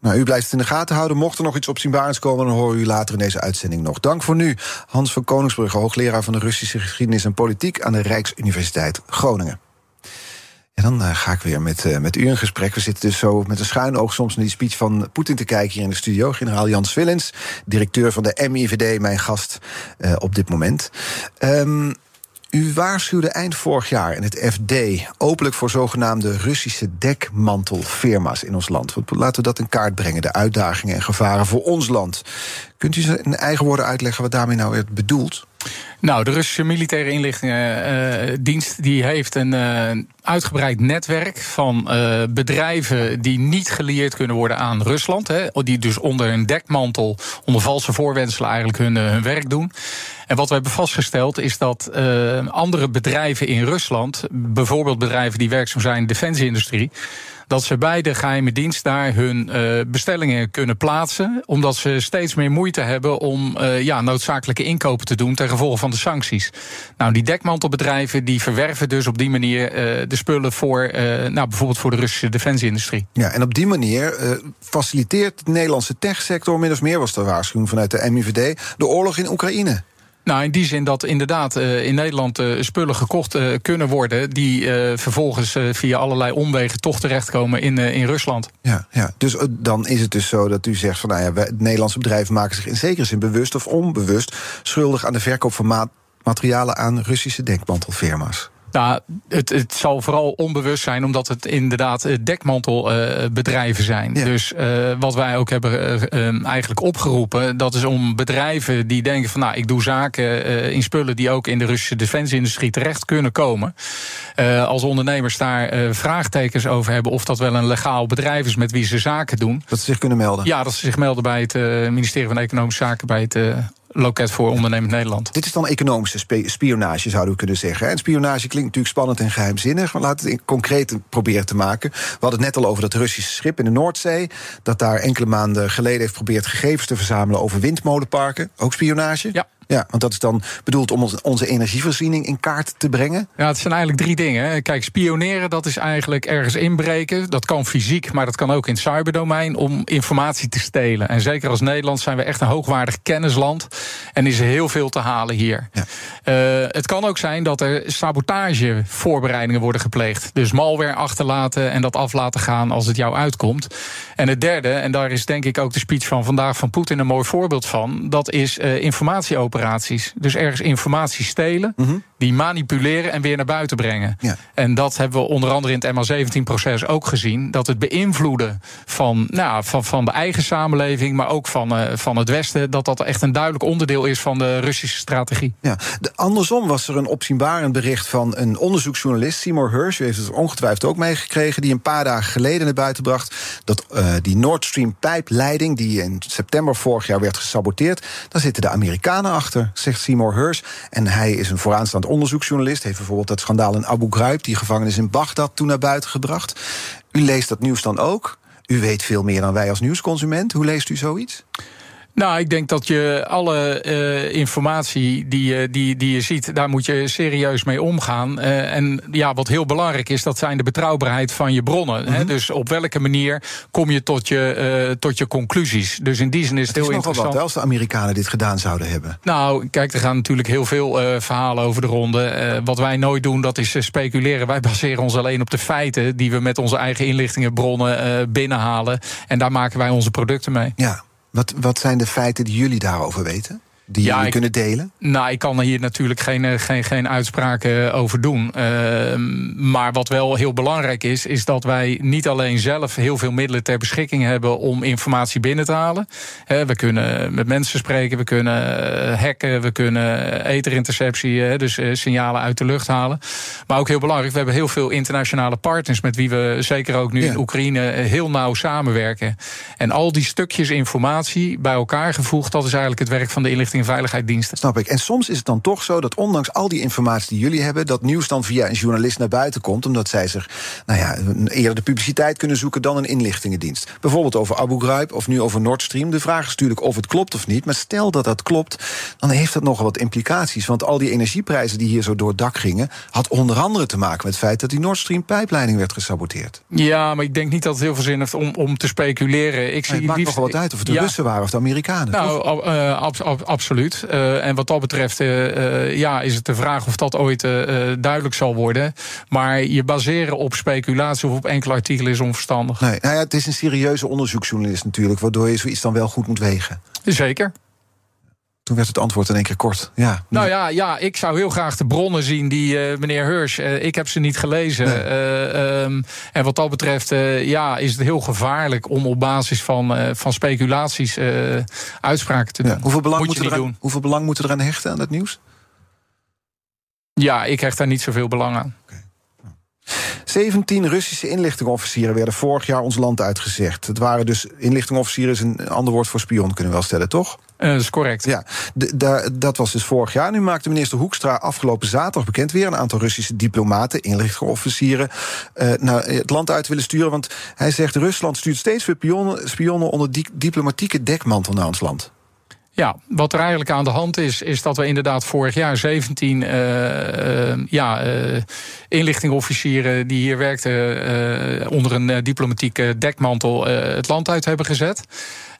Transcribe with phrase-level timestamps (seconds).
[0.00, 1.16] Nou, u blijft het in de gaten houden.
[1.16, 4.00] Mocht er nog iets opzienbaars komen, dan horen u later in deze uitzending nog.
[4.00, 4.56] Dank voor nu.
[4.86, 9.60] Hans van Koningsbrugge, hoogleraar van de Russische geschiedenis en politiek aan de Rijksuniversiteit Groningen.
[10.86, 12.74] Dan uh, ga ik weer met, uh, met u in gesprek.
[12.74, 15.44] We zitten dus zo met een schuin oog soms naar die speech van Poetin te
[15.44, 16.32] kijken hier in de studio.
[16.32, 17.32] Generaal Jan Swillens,
[17.64, 19.58] directeur van de MIVD, mijn gast
[19.98, 20.90] uh, op dit moment.
[21.38, 21.94] Um,
[22.50, 24.72] u waarschuwde eind vorig jaar in het FD
[25.18, 28.94] openlijk voor zogenaamde Russische dekmantelfirma's in ons land.
[29.06, 32.22] Laten we dat in kaart brengen, de uitdagingen en gevaren voor ons land.
[32.76, 35.46] Kunt u in eigen woorden uitleggen wat daarmee nou werd bedoeld?
[36.00, 39.90] Nou, de Russische militaire inlichtingendienst uh, die heeft een uh,
[40.22, 41.84] uitgebreid netwerk van
[42.30, 45.28] bedrijven die niet gelieerd kunnen worden aan Rusland.
[45.28, 49.72] Hè, die dus onder een dekmantel, onder valse voorwenselen eigenlijk hun, hun werk doen.
[50.26, 51.90] En wat we hebben vastgesteld is dat
[52.50, 56.90] andere bedrijven in Rusland, bijvoorbeeld bedrijven die werkzaam zijn in de defensieindustrie,
[57.46, 61.42] dat ze bij de geheime dienst daar hun uh, bestellingen kunnen plaatsen.
[61.46, 65.76] Omdat ze steeds meer moeite hebben om uh, ja, noodzakelijke inkopen te doen ten gevolge
[65.78, 66.50] van de sancties.
[66.96, 70.90] Nou, die dekmantelbedrijven die verwerven dus op die manier uh, de spullen voor,
[71.30, 73.06] nou, bijvoorbeeld voor de Russische defensieindustrie.
[73.12, 74.14] Ja, en op die manier
[74.60, 79.18] faciliteert de Nederlandse techsector, min of meer was de waarschuwing vanuit de MIVD, de oorlog
[79.18, 79.82] in Oekraïne.
[80.26, 84.30] Nou, in die zin dat inderdaad uh, in Nederland uh, spullen gekocht uh, kunnen worden.
[84.30, 88.48] die vervolgens via allerlei omwegen toch terechtkomen in, in Rusland.
[88.62, 91.50] Ja, ja, dus dan is het dus zo dat u zegt van nou ja, wij,
[91.58, 95.66] Nederlandse bedrijven maken zich in zekere zin bewust of onbewust schuldig aan de verkoop van
[95.66, 95.88] ma
[96.22, 98.50] materialen aan Russische denkmantelfirma's.
[98.76, 104.14] Nou, het, het zal vooral onbewust zijn, omdat het inderdaad eh, dekmantelbedrijven uh, zijn.
[104.14, 104.24] Ja.
[104.24, 109.30] Dus uh, wat wij ook hebben uh, eigenlijk opgeroepen, dat is om bedrijven die denken
[109.30, 113.32] van nou, ik doe zaken in spullen die ook in de Russische defensieindustrie terecht kunnen
[113.32, 113.74] komen.
[114.66, 118.84] als ondernemers daar vraagtekens over hebben of dat wel een legaal bedrijf is met wie
[118.84, 119.62] ze zaken doen.
[119.68, 120.44] Dat ze zich kunnen melden.
[120.44, 121.54] Ja, dat ze zich melden bij het
[121.90, 123.34] ministerie van Economische Zaken, bij het
[124.00, 125.32] loket voor ondernemend Nederland.
[125.32, 127.88] Dit is dan economische spionage, zouden we kunnen zeggen.
[127.88, 131.90] En spionage klinkt natuurlijk spannend en geheimzinnig, maar laten we het concreet proberen te maken.
[131.90, 134.30] We hadden het net al over dat Russische schip in de Noordzee,
[134.62, 138.50] dat daar enkele maanden geleden heeft geprobeerd gegevens te verzamelen over windmolenparken.
[138.56, 139.30] Ook spionage?
[139.32, 139.46] Ja.
[139.66, 143.28] Ja, want dat is dan bedoeld om onze energievoorziening in kaart te brengen?
[143.36, 144.62] Ja, het zijn eigenlijk drie dingen.
[144.62, 147.30] Kijk, spioneren, dat is eigenlijk ergens inbreken.
[147.30, 151.08] Dat kan fysiek, maar dat kan ook in het cyberdomein om informatie te stelen.
[151.08, 153.68] En zeker als Nederland zijn we echt een hoogwaardig kennisland.
[154.12, 155.68] En is er heel veel te halen hier.
[155.72, 155.84] Ja.
[156.62, 160.30] Uh, het kan ook zijn dat er sabotagevoorbereidingen worden gepleegd.
[160.32, 163.66] Dus malware achterlaten en dat af laten gaan als het jou uitkomt.
[164.16, 166.98] En het derde, en daar is denk ik ook de speech van vandaag van Poetin
[166.98, 168.08] een mooi voorbeeld van.
[168.08, 170.12] Dat is uh, informatieopenheid operaties.
[170.16, 172.02] Dus ergens informatie stelen, -hmm.
[172.18, 174.16] Die manipuleren en weer naar buiten brengen.
[174.20, 174.36] Ja.
[174.54, 177.50] En dat hebben we onder andere in het MA17-proces ook gezien.
[177.50, 182.16] Dat het beïnvloeden van, nou, van, van de eigen samenleving, maar ook van, uh, van
[182.16, 185.54] het Westen, dat dat echt een duidelijk onderdeel is van de Russische strategie.
[185.60, 185.78] Ja.
[186.00, 190.30] De, andersom was er een opzienbarend bericht van een onderzoeksjournalist, Seymour Hersh, u heeft het
[190.30, 194.64] ongetwijfeld ook meegekregen, die een paar dagen geleden naar buiten bracht dat uh, die Nord
[194.64, 200.00] Stream pijpleiding, die in september vorig jaar werd gesaboteerd, daar zitten de Amerikanen achter zegt
[200.00, 200.60] Seymour Hersh.
[200.90, 201.58] En hij is een
[202.06, 202.82] onderzoeksjournalist.
[202.82, 206.60] Heeft bijvoorbeeld het schandaal in Abu Ghraib, die gevangenis in Bagdad, toen naar buiten gebracht.
[207.10, 208.38] U leest dat nieuws dan ook.
[208.66, 210.52] U weet veel meer dan wij als nieuwsconsument.
[210.52, 211.44] Hoe leest u zoiets?
[212.16, 216.84] Nou, ik denk dat je alle uh, informatie die, die, die je ziet, daar moet
[216.84, 218.38] je serieus mee omgaan.
[218.38, 222.00] Uh, en ja, wat heel belangrijk is, dat zijn de betrouwbaarheid van je bronnen.
[222.00, 222.14] Mm -hmm.
[222.14, 222.24] hè?
[222.24, 225.98] Dus op welke manier kom je tot je, uh, tot je conclusies?
[226.02, 227.32] Dus in die zin is het, het heel is interessant.
[227.34, 229.18] Wat, als de Amerikanen dit gedaan zouden hebben.
[229.22, 232.60] Nou, kijk, er gaan natuurlijk heel veel verhalen over de ronde.
[232.64, 234.46] wat wij nooit doen, dat is speculeren.
[234.46, 238.98] Wij baseren ons alleen op de feiten die we met onze eigen inlichtingenbronnen binnenhalen.
[239.26, 240.72] En daar maken wij onze producten mee.
[240.76, 241.04] Ja,
[241.36, 243.60] wat, wat zijn de feiten die jullie daarover weten?
[243.86, 244.90] Die Ja, jullie ik- kunnen delen?
[244.98, 248.52] Nou, ik kan hier natuurlijk geen, eh, geen, geen uitspraken over doen.
[248.54, 253.30] Ehm, maar wat wel heel belangrijk is, is dat wij niet alleen zelf heel veel
[253.32, 256.08] middelen ter beschikking hebben om informatie binnen te halen.
[256.46, 258.54] We kunnen met mensen spreken, we kunnen
[259.12, 263.18] eh, hacken, we kunnen etherinterceptie, hè, dus eh, signalen uit de lucht halen.
[263.66, 267.12] Maar ook heel belangrijk, we hebben heel veel internationale partners met wie we zeker ook
[267.12, 267.30] nu Ja.
[267.30, 269.36] in Oekraïne eh, heel nauw samenwerken.
[269.76, 273.50] En al die stukjes informatie bij elkaar gevoegd, dat is eigenlijk het werk van de
[273.50, 274.56] inlichting en veiligheidsdiensten.
[274.58, 274.86] Snap ik.
[274.86, 277.86] En soms is het dan toch zo dat ondanks al die informatie die jullie hebben,
[277.86, 280.48] dat nieuws dan via een journalist naar buiten komt, omdat zij zich,
[280.86, 281.16] nou ja,
[281.48, 283.90] eerder de publiciteit kunnen zoeken dan een inlichtingendienst.
[284.00, 286.10] Bijvoorbeeld over Abu Ghraib of nu over Nord Stream.
[286.10, 287.64] De vraag is natuurlijk of het klopt of niet.
[287.64, 288.84] Maar stel dat dat klopt,
[289.18, 290.66] dan heeft dat nogal wat implicaties.
[290.66, 293.98] Want al die energieprijzen die hier zo door het dak gingen, had onder andere te
[293.98, 296.62] maken met het feit dat die Nord Stream pijpleiding werd gesaboteerd.
[296.68, 299.74] Ja, maar ik denk niet dat het heel veel zin heeft om, om te speculeren.
[299.76, 301.00] Ik zie het maakt liefst- nogal wat uit of het de Ja.
[301.00, 302.10] Russen waren of de Amerikanen.
[302.12, 304.04] Nou, ab- eh, ab- ab- absoluut.
[304.10, 307.40] Eh, en wat dat betreft eh, eh, ja, is het de vraag of dat ooit
[308.00, 308.92] duidelijk zal worden.
[309.28, 312.80] Maar je baseren op speculatie of op enkele artikelen is onverstandig.
[312.80, 316.26] Nee, nou ja, het is een serieuze onderzoeksjournalist natuurlijk, waardoor je zoiets dan wel goed
[316.26, 316.80] moet wegen.
[317.04, 317.52] Zeker.
[318.66, 319.90] Toen werd het antwoord in één keer kort.
[319.94, 323.58] Ja, Nou ja, ja, ik zou heel graag de bronnen zien die eh, meneer Hirsch.
[323.58, 324.86] eh, ik heb ze niet gelezen.
[324.86, 324.98] Nee.
[324.98, 326.02] Eh, ehm,
[326.32, 327.08] en wat dat betreft,
[327.44, 331.18] ja, is het heel gevaarlijk om op basis van, van speculaties
[332.00, 332.72] uitspraken te doen.
[332.72, 332.78] Ja.
[332.80, 333.76] Hoeveel, belang Moet er aan, doen.
[333.78, 335.40] hoeveel belang moeten we eraan hechten aan dat nieuws?
[337.14, 338.74] Ja, ik hecht daar niet zoveel belang aan.
[340.24, 343.86] 17 Russische inlichtingenofficieren werden vorig jaar ons land uitgezegd.
[343.86, 347.38] Het waren dus inlichtingenofficieren is een ander woord voor spion, kunnen we wel stellen, toch?
[347.56, 348.24] Eh, dat is correct.
[348.24, 348.44] Ja,
[349.32, 350.30] dat was dus vorig jaar.
[350.30, 355.08] Nu maakte minister Hoekstra afgelopen zaterdag bekend weer een aantal Russische diplomaten, inlichtingenofficieren,
[355.54, 357.10] eh, naar het land uit willen sturen.
[357.10, 361.80] Want hij zegt: Rusland stuurt steeds weer pionnen, spionnen onder die diplomatieke dekmantel naar ons
[361.80, 362.14] land.
[362.70, 366.42] Ja, wat er eigenlijk aan de hand is, is dat we inderdaad vorig jaar 17
[366.42, 368.02] eh, ja,
[368.88, 375.04] inlichtingofficieren die hier werkten onder een diplomatieke dekmantel het land uit hebben gezet.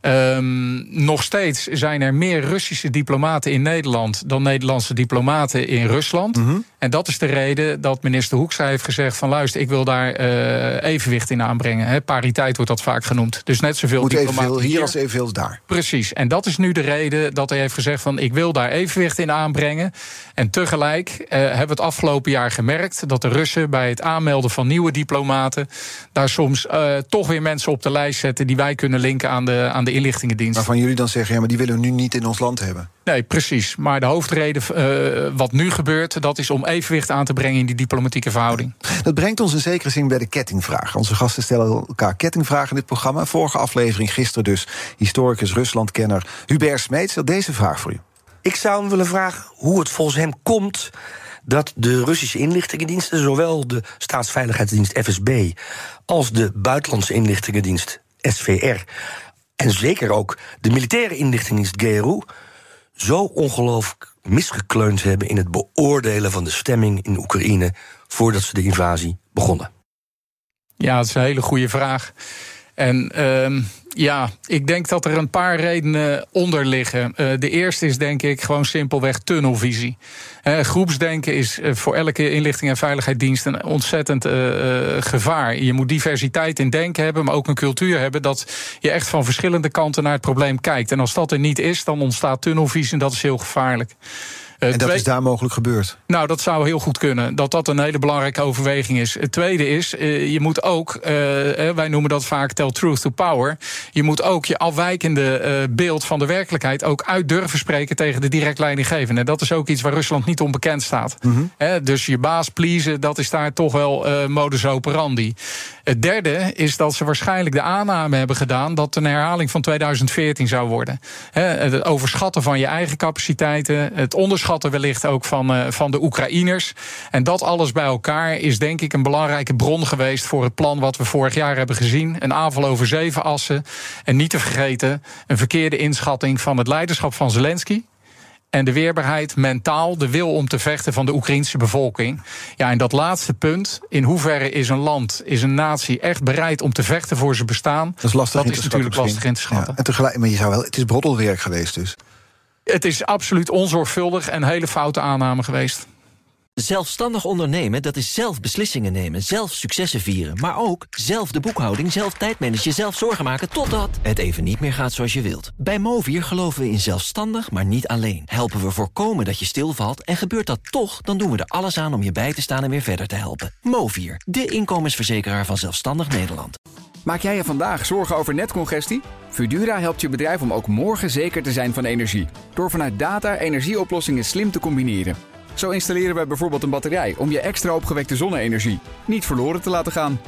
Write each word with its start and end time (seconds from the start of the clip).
Ehm, 0.07 1.05
nog 1.05 1.23
steeds 1.23 1.67
zijn 1.67 2.03
er 2.03 2.15
meer 2.15 2.41
Russische 2.41 2.91
diplomaten 2.91 3.53
in 3.53 3.63
Nederland 3.63 4.29
dan 4.29 4.43
Nederlandse 4.43 4.95
diplomaten 4.95 5.69
in 5.69 5.87
Rusland. 5.87 6.41
En 6.79 6.91
dat 6.91 7.09
is 7.09 7.19
de 7.19 7.27
reden 7.27 7.81
dat 7.81 8.03
minister 8.03 8.39
Hoekstra 8.39 8.67
heeft 8.67 8.85
gezegd: 8.85 9.17
van 9.17 9.29
luister, 9.29 9.61
ik 9.61 9.69
wil 9.69 9.85
daar 9.85 10.13
eh, 10.13 10.91
evenwicht 10.91 11.31
in 11.31 11.43
aanbrengen. 11.43 12.05
Pariteit 12.05 12.57
wordt 12.57 12.71
dat 12.71 12.83
vaak 12.83 13.05
genonoemd. 13.05 13.41
Dus 13.45 13.61
net 13.61 13.77
zoveel 13.77 14.01
Moet 14.01 14.11
diplomaten 14.11 14.61
hier 14.61 14.81
als 14.81 14.95
evenveel 14.95 15.33
daar. 15.33 15.61
Precies. 15.67 16.13
En 16.13 16.29
dat 16.29 16.47
is 16.47 16.57
nu 16.57 16.73
de 16.73 16.81
reden 16.81 17.35
dat 17.35 17.51
hij 17.51 17.59
heeft 17.59 17.75
gezegd 17.75 18.03
van 18.03 18.19
ik 18.19 18.33
wil 18.33 18.53
daar 18.53 18.71
evenwicht 18.71 19.19
in 19.19 19.33
aanbrengen. 19.33 19.93
En 20.35 20.51
tegelijk 20.51 21.09
eh, 21.09 21.39
hebben 21.39 21.61
we 21.61 21.71
het 21.71 21.81
afgelopen 21.81 22.31
jaar 22.31 22.51
gemerkt 22.51 23.09
dat 23.09 23.23
de 23.23 23.29
Russen 23.29 23.71
bij 23.71 23.89
het 23.89 24.03
aanmelden 24.03 24.51
van 24.51 24.67
nieuwe 24.67 24.91
diplomaten 24.91 25.69
daar 26.13 26.29
soms 26.29 26.67
eh, 26.67 26.97
toch 27.09 27.27
weer 27.27 27.43
mensen 27.43 27.73
op 27.73 27.83
de 27.83 27.91
lijst 27.91 28.21
zetten 28.21 28.47
die 28.47 28.57
wij 28.57 28.75
kunnen 28.75 29.01
linken 29.01 29.31
aan 29.31 29.45
de, 29.45 29.71
aan 29.73 29.85
de 29.85 29.93
inlichtingendienst. 29.97 30.57
Waarvan 30.57 30.79
jullie 30.79 30.95
dan 30.95 31.09
zeggen: 31.09 31.35
ja, 31.35 31.41
maar 31.41 31.49
die 31.49 31.59
willen 31.59 31.75
we 31.75 31.81
nu 31.81 31.91
niet 31.91 32.15
in 32.15 32.27
ons 32.27 32.39
land 32.39 32.61
hebben. 32.61 32.91
Nee, 33.05 33.23
precies. 33.23 33.77
Maar 33.77 34.01
de 34.01 34.07
hoofdreden 34.07 34.63
eh, 34.63 35.33
wat 35.37 35.53
nu 35.53 35.71
gebeurt, 35.71 36.23
dat 36.23 36.39
is 36.39 36.51
om 36.51 36.65
evenwicht 36.65 37.11
aan 37.11 37.25
te 37.25 37.33
brengen 37.33 37.61
in 37.61 37.67
die 37.67 37.75
diplomatieke 37.75 38.31
verhouding. 38.31 38.75
Dat 39.03 39.15
brengt 39.15 39.41
ons 39.41 39.53
in 39.53 39.61
zekere 39.61 39.91
zin 39.91 40.09
bij 40.09 40.19
de 40.19 40.27
kettingvraag. 40.27 40.95
Onze 40.97 41.15
gasten 41.15 41.43
stellen 41.43 41.67
elkaar 41.67 42.17
kettingvragen 42.17 42.71
in 42.71 42.77
dit 42.77 42.87
programma. 42.87 43.25
Vorige 43.25 43.59
aflevering, 43.59 44.13
gisteren 44.13 44.45
dus, 44.45 44.67
historicus 44.97 45.53
Ruslandkenner 45.53 46.27
Hubert 46.47 46.81
Smeets 46.81 47.15
had 47.15 47.27
deze 47.27 47.53
vraag 47.53 47.81
voor 47.81 47.93
u. 47.93 48.01
Ik 48.41 48.55
zou 48.55 48.81
hem 48.81 48.91
willen 48.91 49.07
vragen 49.07 49.45
hoe 49.55 49.79
het 49.79 49.89
volgens 49.89 50.17
hem 50.17 50.33
komt 50.43 50.91
dat 51.45 51.73
de 51.77 52.05
Russische 52.05 52.39
inlichtingendiensten, 52.39 53.19
zowel 53.19 53.67
de 53.67 53.83
staatsveiligheidsdienst 53.99 54.99
FSB 54.99 55.51
als 56.05 56.33
de 56.33 56.51
buitenlandse 56.55 57.15
inlichtingendienst 57.15 58.01
SVR, 58.21 58.85
en 59.57 59.71
zeker 59.71 60.11
ook 60.11 60.39
de 60.61 60.71
militaire 60.71 61.17
inlichtingendienst 61.17 61.83
GRU, 61.83 62.21
zo 62.95 63.23
ongelooflijk 63.25 64.15
misgekleund 64.23 65.03
hebben 65.03 65.29
in 65.29 65.37
het 65.37 65.51
beoordelen 65.51 66.31
van 66.31 66.45
de 66.45 66.51
stemming 66.51 67.03
in 67.03 67.19
Oekraïne 67.19 67.75
voordat 68.07 68.43
ze 68.43 68.55
de 68.55 68.63
invasie 68.63 69.19
begonnen. 69.33 69.71
Ja, 70.77 70.97
dat 70.97 71.07
is 71.07 71.15
een 71.15 71.23
hele 71.23 71.43
goede 71.43 71.69
vraag. 71.69 72.13
En 72.77 73.09
ehm, 73.09 73.61
ja, 73.89 74.31
ik 74.47 74.67
denk 74.67 74.89
dat 74.89 75.05
er 75.05 75.19
een 75.19 75.31
paar 75.31 75.61
redenen 75.61 76.27
onder 76.33 76.67
liggen. 76.67 77.13
Eh, 77.15 77.27
de 77.39 77.51
eerste 77.51 77.87
is 77.87 77.99
denk 77.99 78.23
ik 78.23 78.43
gewoon 78.43 78.65
simpelweg 78.65 79.19
tunnelvisie. 79.19 79.97
Eh, 80.43 80.59
groepsdenken 80.61 81.35
is 81.35 81.61
eh, 81.61 81.75
voor 81.75 81.95
elke 81.95 82.31
inlichting 82.31 82.71
en 82.71 82.77
veiligheidsdienst 82.77 83.47
een 83.47 83.65
ontzettend 83.65 84.25
gevaar. 85.01 85.57
Je 85.57 85.73
moet 85.73 85.89
diversiteit 85.89 86.59
in 86.59 86.71
denken 86.71 87.05
hebben, 87.05 87.25
maar 87.25 87.35
ook 87.35 87.49
een 87.49 87.55
cultuur 87.55 87.99
hebben 87.99 88.23
dat 88.23 88.47
je 88.81 88.91
echt 88.91 89.09
van 89.09 89.25
verschillende 89.25 89.71
kanten 89.71 90.03
naar 90.03 90.13
het 90.13 90.21
probleem 90.21 90.61
kijkt. 90.61 90.93
En 90.93 91.01
als 91.01 91.15
dat 91.15 91.33
er 91.33 91.39
niet 91.39 91.59
is, 91.59 91.85
dan 91.85 92.01
ontstaat 92.01 92.43
tunnelvisie 92.43 92.93
en 92.93 92.99
dat 92.99 93.13
is 93.13 93.23
heel 93.23 93.39
gevaarlijk. 93.39 93.95
Eh, 94.59 94.73
En 94.73 94.79
dat 94.79 94.87
twee- 94.89 94.97
is 94.99 95.05
daar 95.05 95.23
mogelijk 95.23 95.55
gebeurd. 95.55 95.97
nou, 96.07 96.27
dat 96.27 96.41
zou 96.41 96.65
heel 96.67 96.79
goed 96.79 96.99
kunnen. 96.99 97.35
Dat 97.35 97.51
dat 97.51 97.69
een 97.69 97.79
hele 97.79 97.99
belangrijke 97.99 98.43
overweging 98.43 98.99
is. 98.99 99.15
Het 99.21 99.33
tweede 99.33 99.69
is, 99.69 99.97
eh, 99.97 100.33
je 100.33 100.41
moet 100.41 100.63
ook, 100.63 100.95
eh, 100.95 101.69
eh, 101.69 101.75
wij 101.77 101.89
noemen 101.89 102.11
dat 102.11 102.25
vaak 102.25 102.53
tell 102.53 102.71
truth 102.71 103.01
to 103.01 103.11
power. 103.11 103.57
Je 103.91 104.03
moet 104.03 104.23
ook 104.23 104.45
je 104.47 104.59
afwijkende 104.59 105.37
eh, 105.39 105.53
beeld 105.71 106.05
van 106.05 106.19
de 106.19 106.27
werkelijkheid 106.27 106.85
ook 106.85 107.03
uit 107.07 107.29
durven 107.29 107.59
spreken 107.59 107.97
tegen 107.97 108.21
de 108.21 108.29
direct 108.29 108.59
leidinggevende. 108.59 109.25
Dat 109.25 109.41
is 109.41 109.53
ook 109.53 109.69
iets 109.69 109.81
waar 109.83 109.93
Rusland 109.93 110.27
niet 110.27 110.41
onbekend 110.41 110.83
staat. 110.83 111.17
Hè, 111.57 111.83
dus 111.83 112.07
je 112.07 112.19
baas 112.19 112.49
pleasen, 112.49 113.01
dat 113.01 113.19
is 113.19 113.31
daar 113.31 113.53
toch 113.53 113.73
wel 113.73 114.07
eh, 114.07 114.27
modus 114.27 114.67
operandi. 114.67 115.35
Het 115.85 116.03
derde 116.03 116.53
is 116.55 116.77
dat 116.77 116.95
ze 116.95 117.05
waarschijnlijk 117.05 117.55
de 117.55 117.61
aanname 117.63 118.17
hebben 118.17 118.37
gedaan 118.37 118.75
dat 118.75 118.97
een 118.97 119.05
herhaling 119.05 119.51
van 119.51 119.61
2014 119.61 120.49
zou 120.49 120.69
worden. 120.69 121.01
Het 121.33 121.85
overschatten 121.85 122.43
van 122.43 122.59
je 122.59 122.67
eigen 122.67 122.97
capaciteiten, 122.97 123.91
het 123.95 124.15
onderschatten 124.53 124.81
wellicht 124.81 125.07
ook 125.07 125.25
van, 125.25 125.55
eh, 125.55 125.71
van 125.71 125.91
de 125.91 126.03
Oekraïners. 126.03 126.73
En 127.11 127.25
dat 127.25 127.43
alles 127.43 127.73
bij 127.73 127.85
elkaar 127.85 128.35
is 128.35 128.59
denk 128.59 128.81
ik 128.81 128.93
een 128.93 129.03
belangrijke 129.03 129.55
bron 129.55 129.87
geweest 129.87 130.27
voor 130.27 130.45
het 130.45 130.55
plan 130.55 130.79
wat 130.79 130.97
we 130.97 131.05
vorig 131.05 131.35
jaar 131.35 131.57
hebben 131.57 131.77
gezien. 131.77 132.17
Een 132.19 132.35
aanval 132.35 132.65
over 132.65 132.87
zeven 132.87 133.25
assen. 133.25 133.65
En 134.05 134.17
niet 134.17 134.31
te 134.31 134.39
vergeten, 134.39 135.03
een 135.27 135.39
verkeerde 135.39 135.77
inschatting 135.77 136.41
van 136.41 136.57
het 136.57 136.67
leiderschap 136.67 137.15
van 137.15 137.31
Zelensky. 137.31 137.83
En 138.51 138.65
de 138.65 138.73
weerbaarheid 138.73 139.37
mentaal, 139.37 139.99
de 139.99 140.11
wil 140.11 140.35
om 140.35 140.49
te 140.49 140.59
vechten 140.59 140.93
van 140.93 141.07
de 141.07 141.15
Oekraïnse 141.15 141.59
bevolking. 141.59 142.23
Ja, 142.57 142.71
en 142.71 142.79
dat 142.79 142.93
laatste 142.93 143.35
punt, 143.35 143.81
in 143.89 144.03
hoeverre 144.03 144.51
is 144.51 144.69
een 144.69 144.79
land, 144.79 145.23
is 145.25 145.43
een 145.43 145.55
natie 145.55 146.01
echt 146.01 146.23
bereid 146.23 146.63
om 146.63 146.73
te 146.73 146.83
vechten 146.83 147.17
voor 147.17 147.35
zijn 147.35 147.47
bestaan? 147.47 147.93
Dat 147.95 148.05
is 148.05 148.13
lastig 148.13 148.43
Dat 148.43 148.45
in 148.45 148.51
is 148.51 148.57
te 148.57 148.63
schatten 148.63 148.81
natuurlijk 148.81 149.07
lastig 149.07 149.25
in 149.25 149.35
te 149.35 149.41
schatten. 149.41 149.73
Ja, 149.73 149.79
en 149.79 149.85
tegelijk, 149.85 150.19
maar 150.19 150.29
je 150.29 150.37
zou 150.37 150.51
wel, 150.51 150.63
het 150.63 150.77
is 150.77 150.85
broddelwerk 150.85 151.41
geweest 151.41 151.75
dus. 151.75 151.97
Het 152.73 152.85
is 152.85 153.05
absoluut 153.05 153.51
onzorgvuldig 153.51 154.29
en 154.29 154.45
hele 154.45 154.67
foute 154.67 155.01
aanname 155.01 155.43
geweest. 155.43 155.87
Zelfstandig 156.61 157.25
ondernemen, 157.25 157.83
dat 157.83 157.97
is 157.97 158.15
zelf 158.15 158.41
beslissingen 158.41 158.93
nemen, 158.93 159.23
zelf 159.23 159.53
successen 159.53 160.01
vieren... 160.01 160.41
maar 160.41 160.59
ook 160.59 160.87
zelf 160.91 161.31
de 161.31 161.41
boekhouding, 161.41 161.93
zelf 161.93 162.13
tijdmanagen, 162.13 162.73
zelf 162.73 162.97
zorgen 162.97 163.25
maken... 163.25 163.49
totdat 163.49 163.91
het 164.03 164.19
even 164.19 164.45
niet 164.45 164.61
meer 164.61 164.73
gaat 164.73 164.93
zoals 164.93 165.13
je 165.13 165.21
wilt. 165.21 165.51
Bij 165.57 165.79
Movier 165.79 166.23
geloven 166.23 166.63
we 166.63 166.69
in 166.69 166.81
zelfstandig, 166.81 167.51
maar 167.51 167.65
niet 167.65 167.87
alleen. 167.87 168.23
Helpen 168.25 168.63
we 168.63 168.71
voorkomen 168.71 169.25
dat 169.25 169.39
je 169.39 169.45
stilvalt 169.45 170.05
en 170.05 170.17
gebeurt 170.17 170.47
dat 170.47 170.59
toch... 170.71 171.01
dan 171.01 171.19
doen 171.19 171.31
we 171.31 171.37
er 171.37 171.45
alles 171.45 171.79
aan 171.79 171.95
om 171.95 172.03
je 172.03 172.13
bij 172.13 172.33
te 172.33 172.43
staan 172.43 172.65
en 172.65 172.71
weer 172.71 172.83
verder 172.83 173.07
te 173.07 173.15
helpen. 173.15 173.53
Movier, 173.63 174.21
de 174.25 174.45
inkomensverzekeraar 174.45 175.47
van 175.47 175.57
Zelfstandig 175.57 176.09
Nederland. 176.09 176.59
Maak 177.05 177.21
jij 177.21 177.37
je 177.37 177.45
vandaag 177.45 177.87
zorgen 177.87 178.17
over 178.17 178.35
netcongestie? 178.35 179.01
Fudura 179.29 179.81
helpt 179.81 180.01
je 180.01 180.09
bedrijf 180.09 180.43
om 180.43 180.53
ook 180.53 180.67
morgen 180.67 181.11
zeker 181.11 181.43
te 181.43 181.53
zijn 181.53 181.75
van 181.75 181.85
energie. 181.85 182.27
Door 182.55 182.71
vanuit 182.71 182.99
data 182.99 183.37
energieoplossingen 183.37 184.25
slim 184.25 184.51
te 184.51 184.61
combineren. 184.61 185.17
Zo 185.57 185.71
installeren 185.71 186.15
wij 186.15 186.27
bijvoorbeeld 186.27 186.63
een 186.63 186.71
batterij 186.71 187.15
om 187.19 187.31
je 187.31 187.41
extra 187.41 187.75
opgewekte 187.75 188.17
zonne-energie 188.17 188.79
niet 189.05 189.27
verloren 189.27 189.61
te 189.61 189.71
laten 189.71 189.93
gaan. 189.93 190.21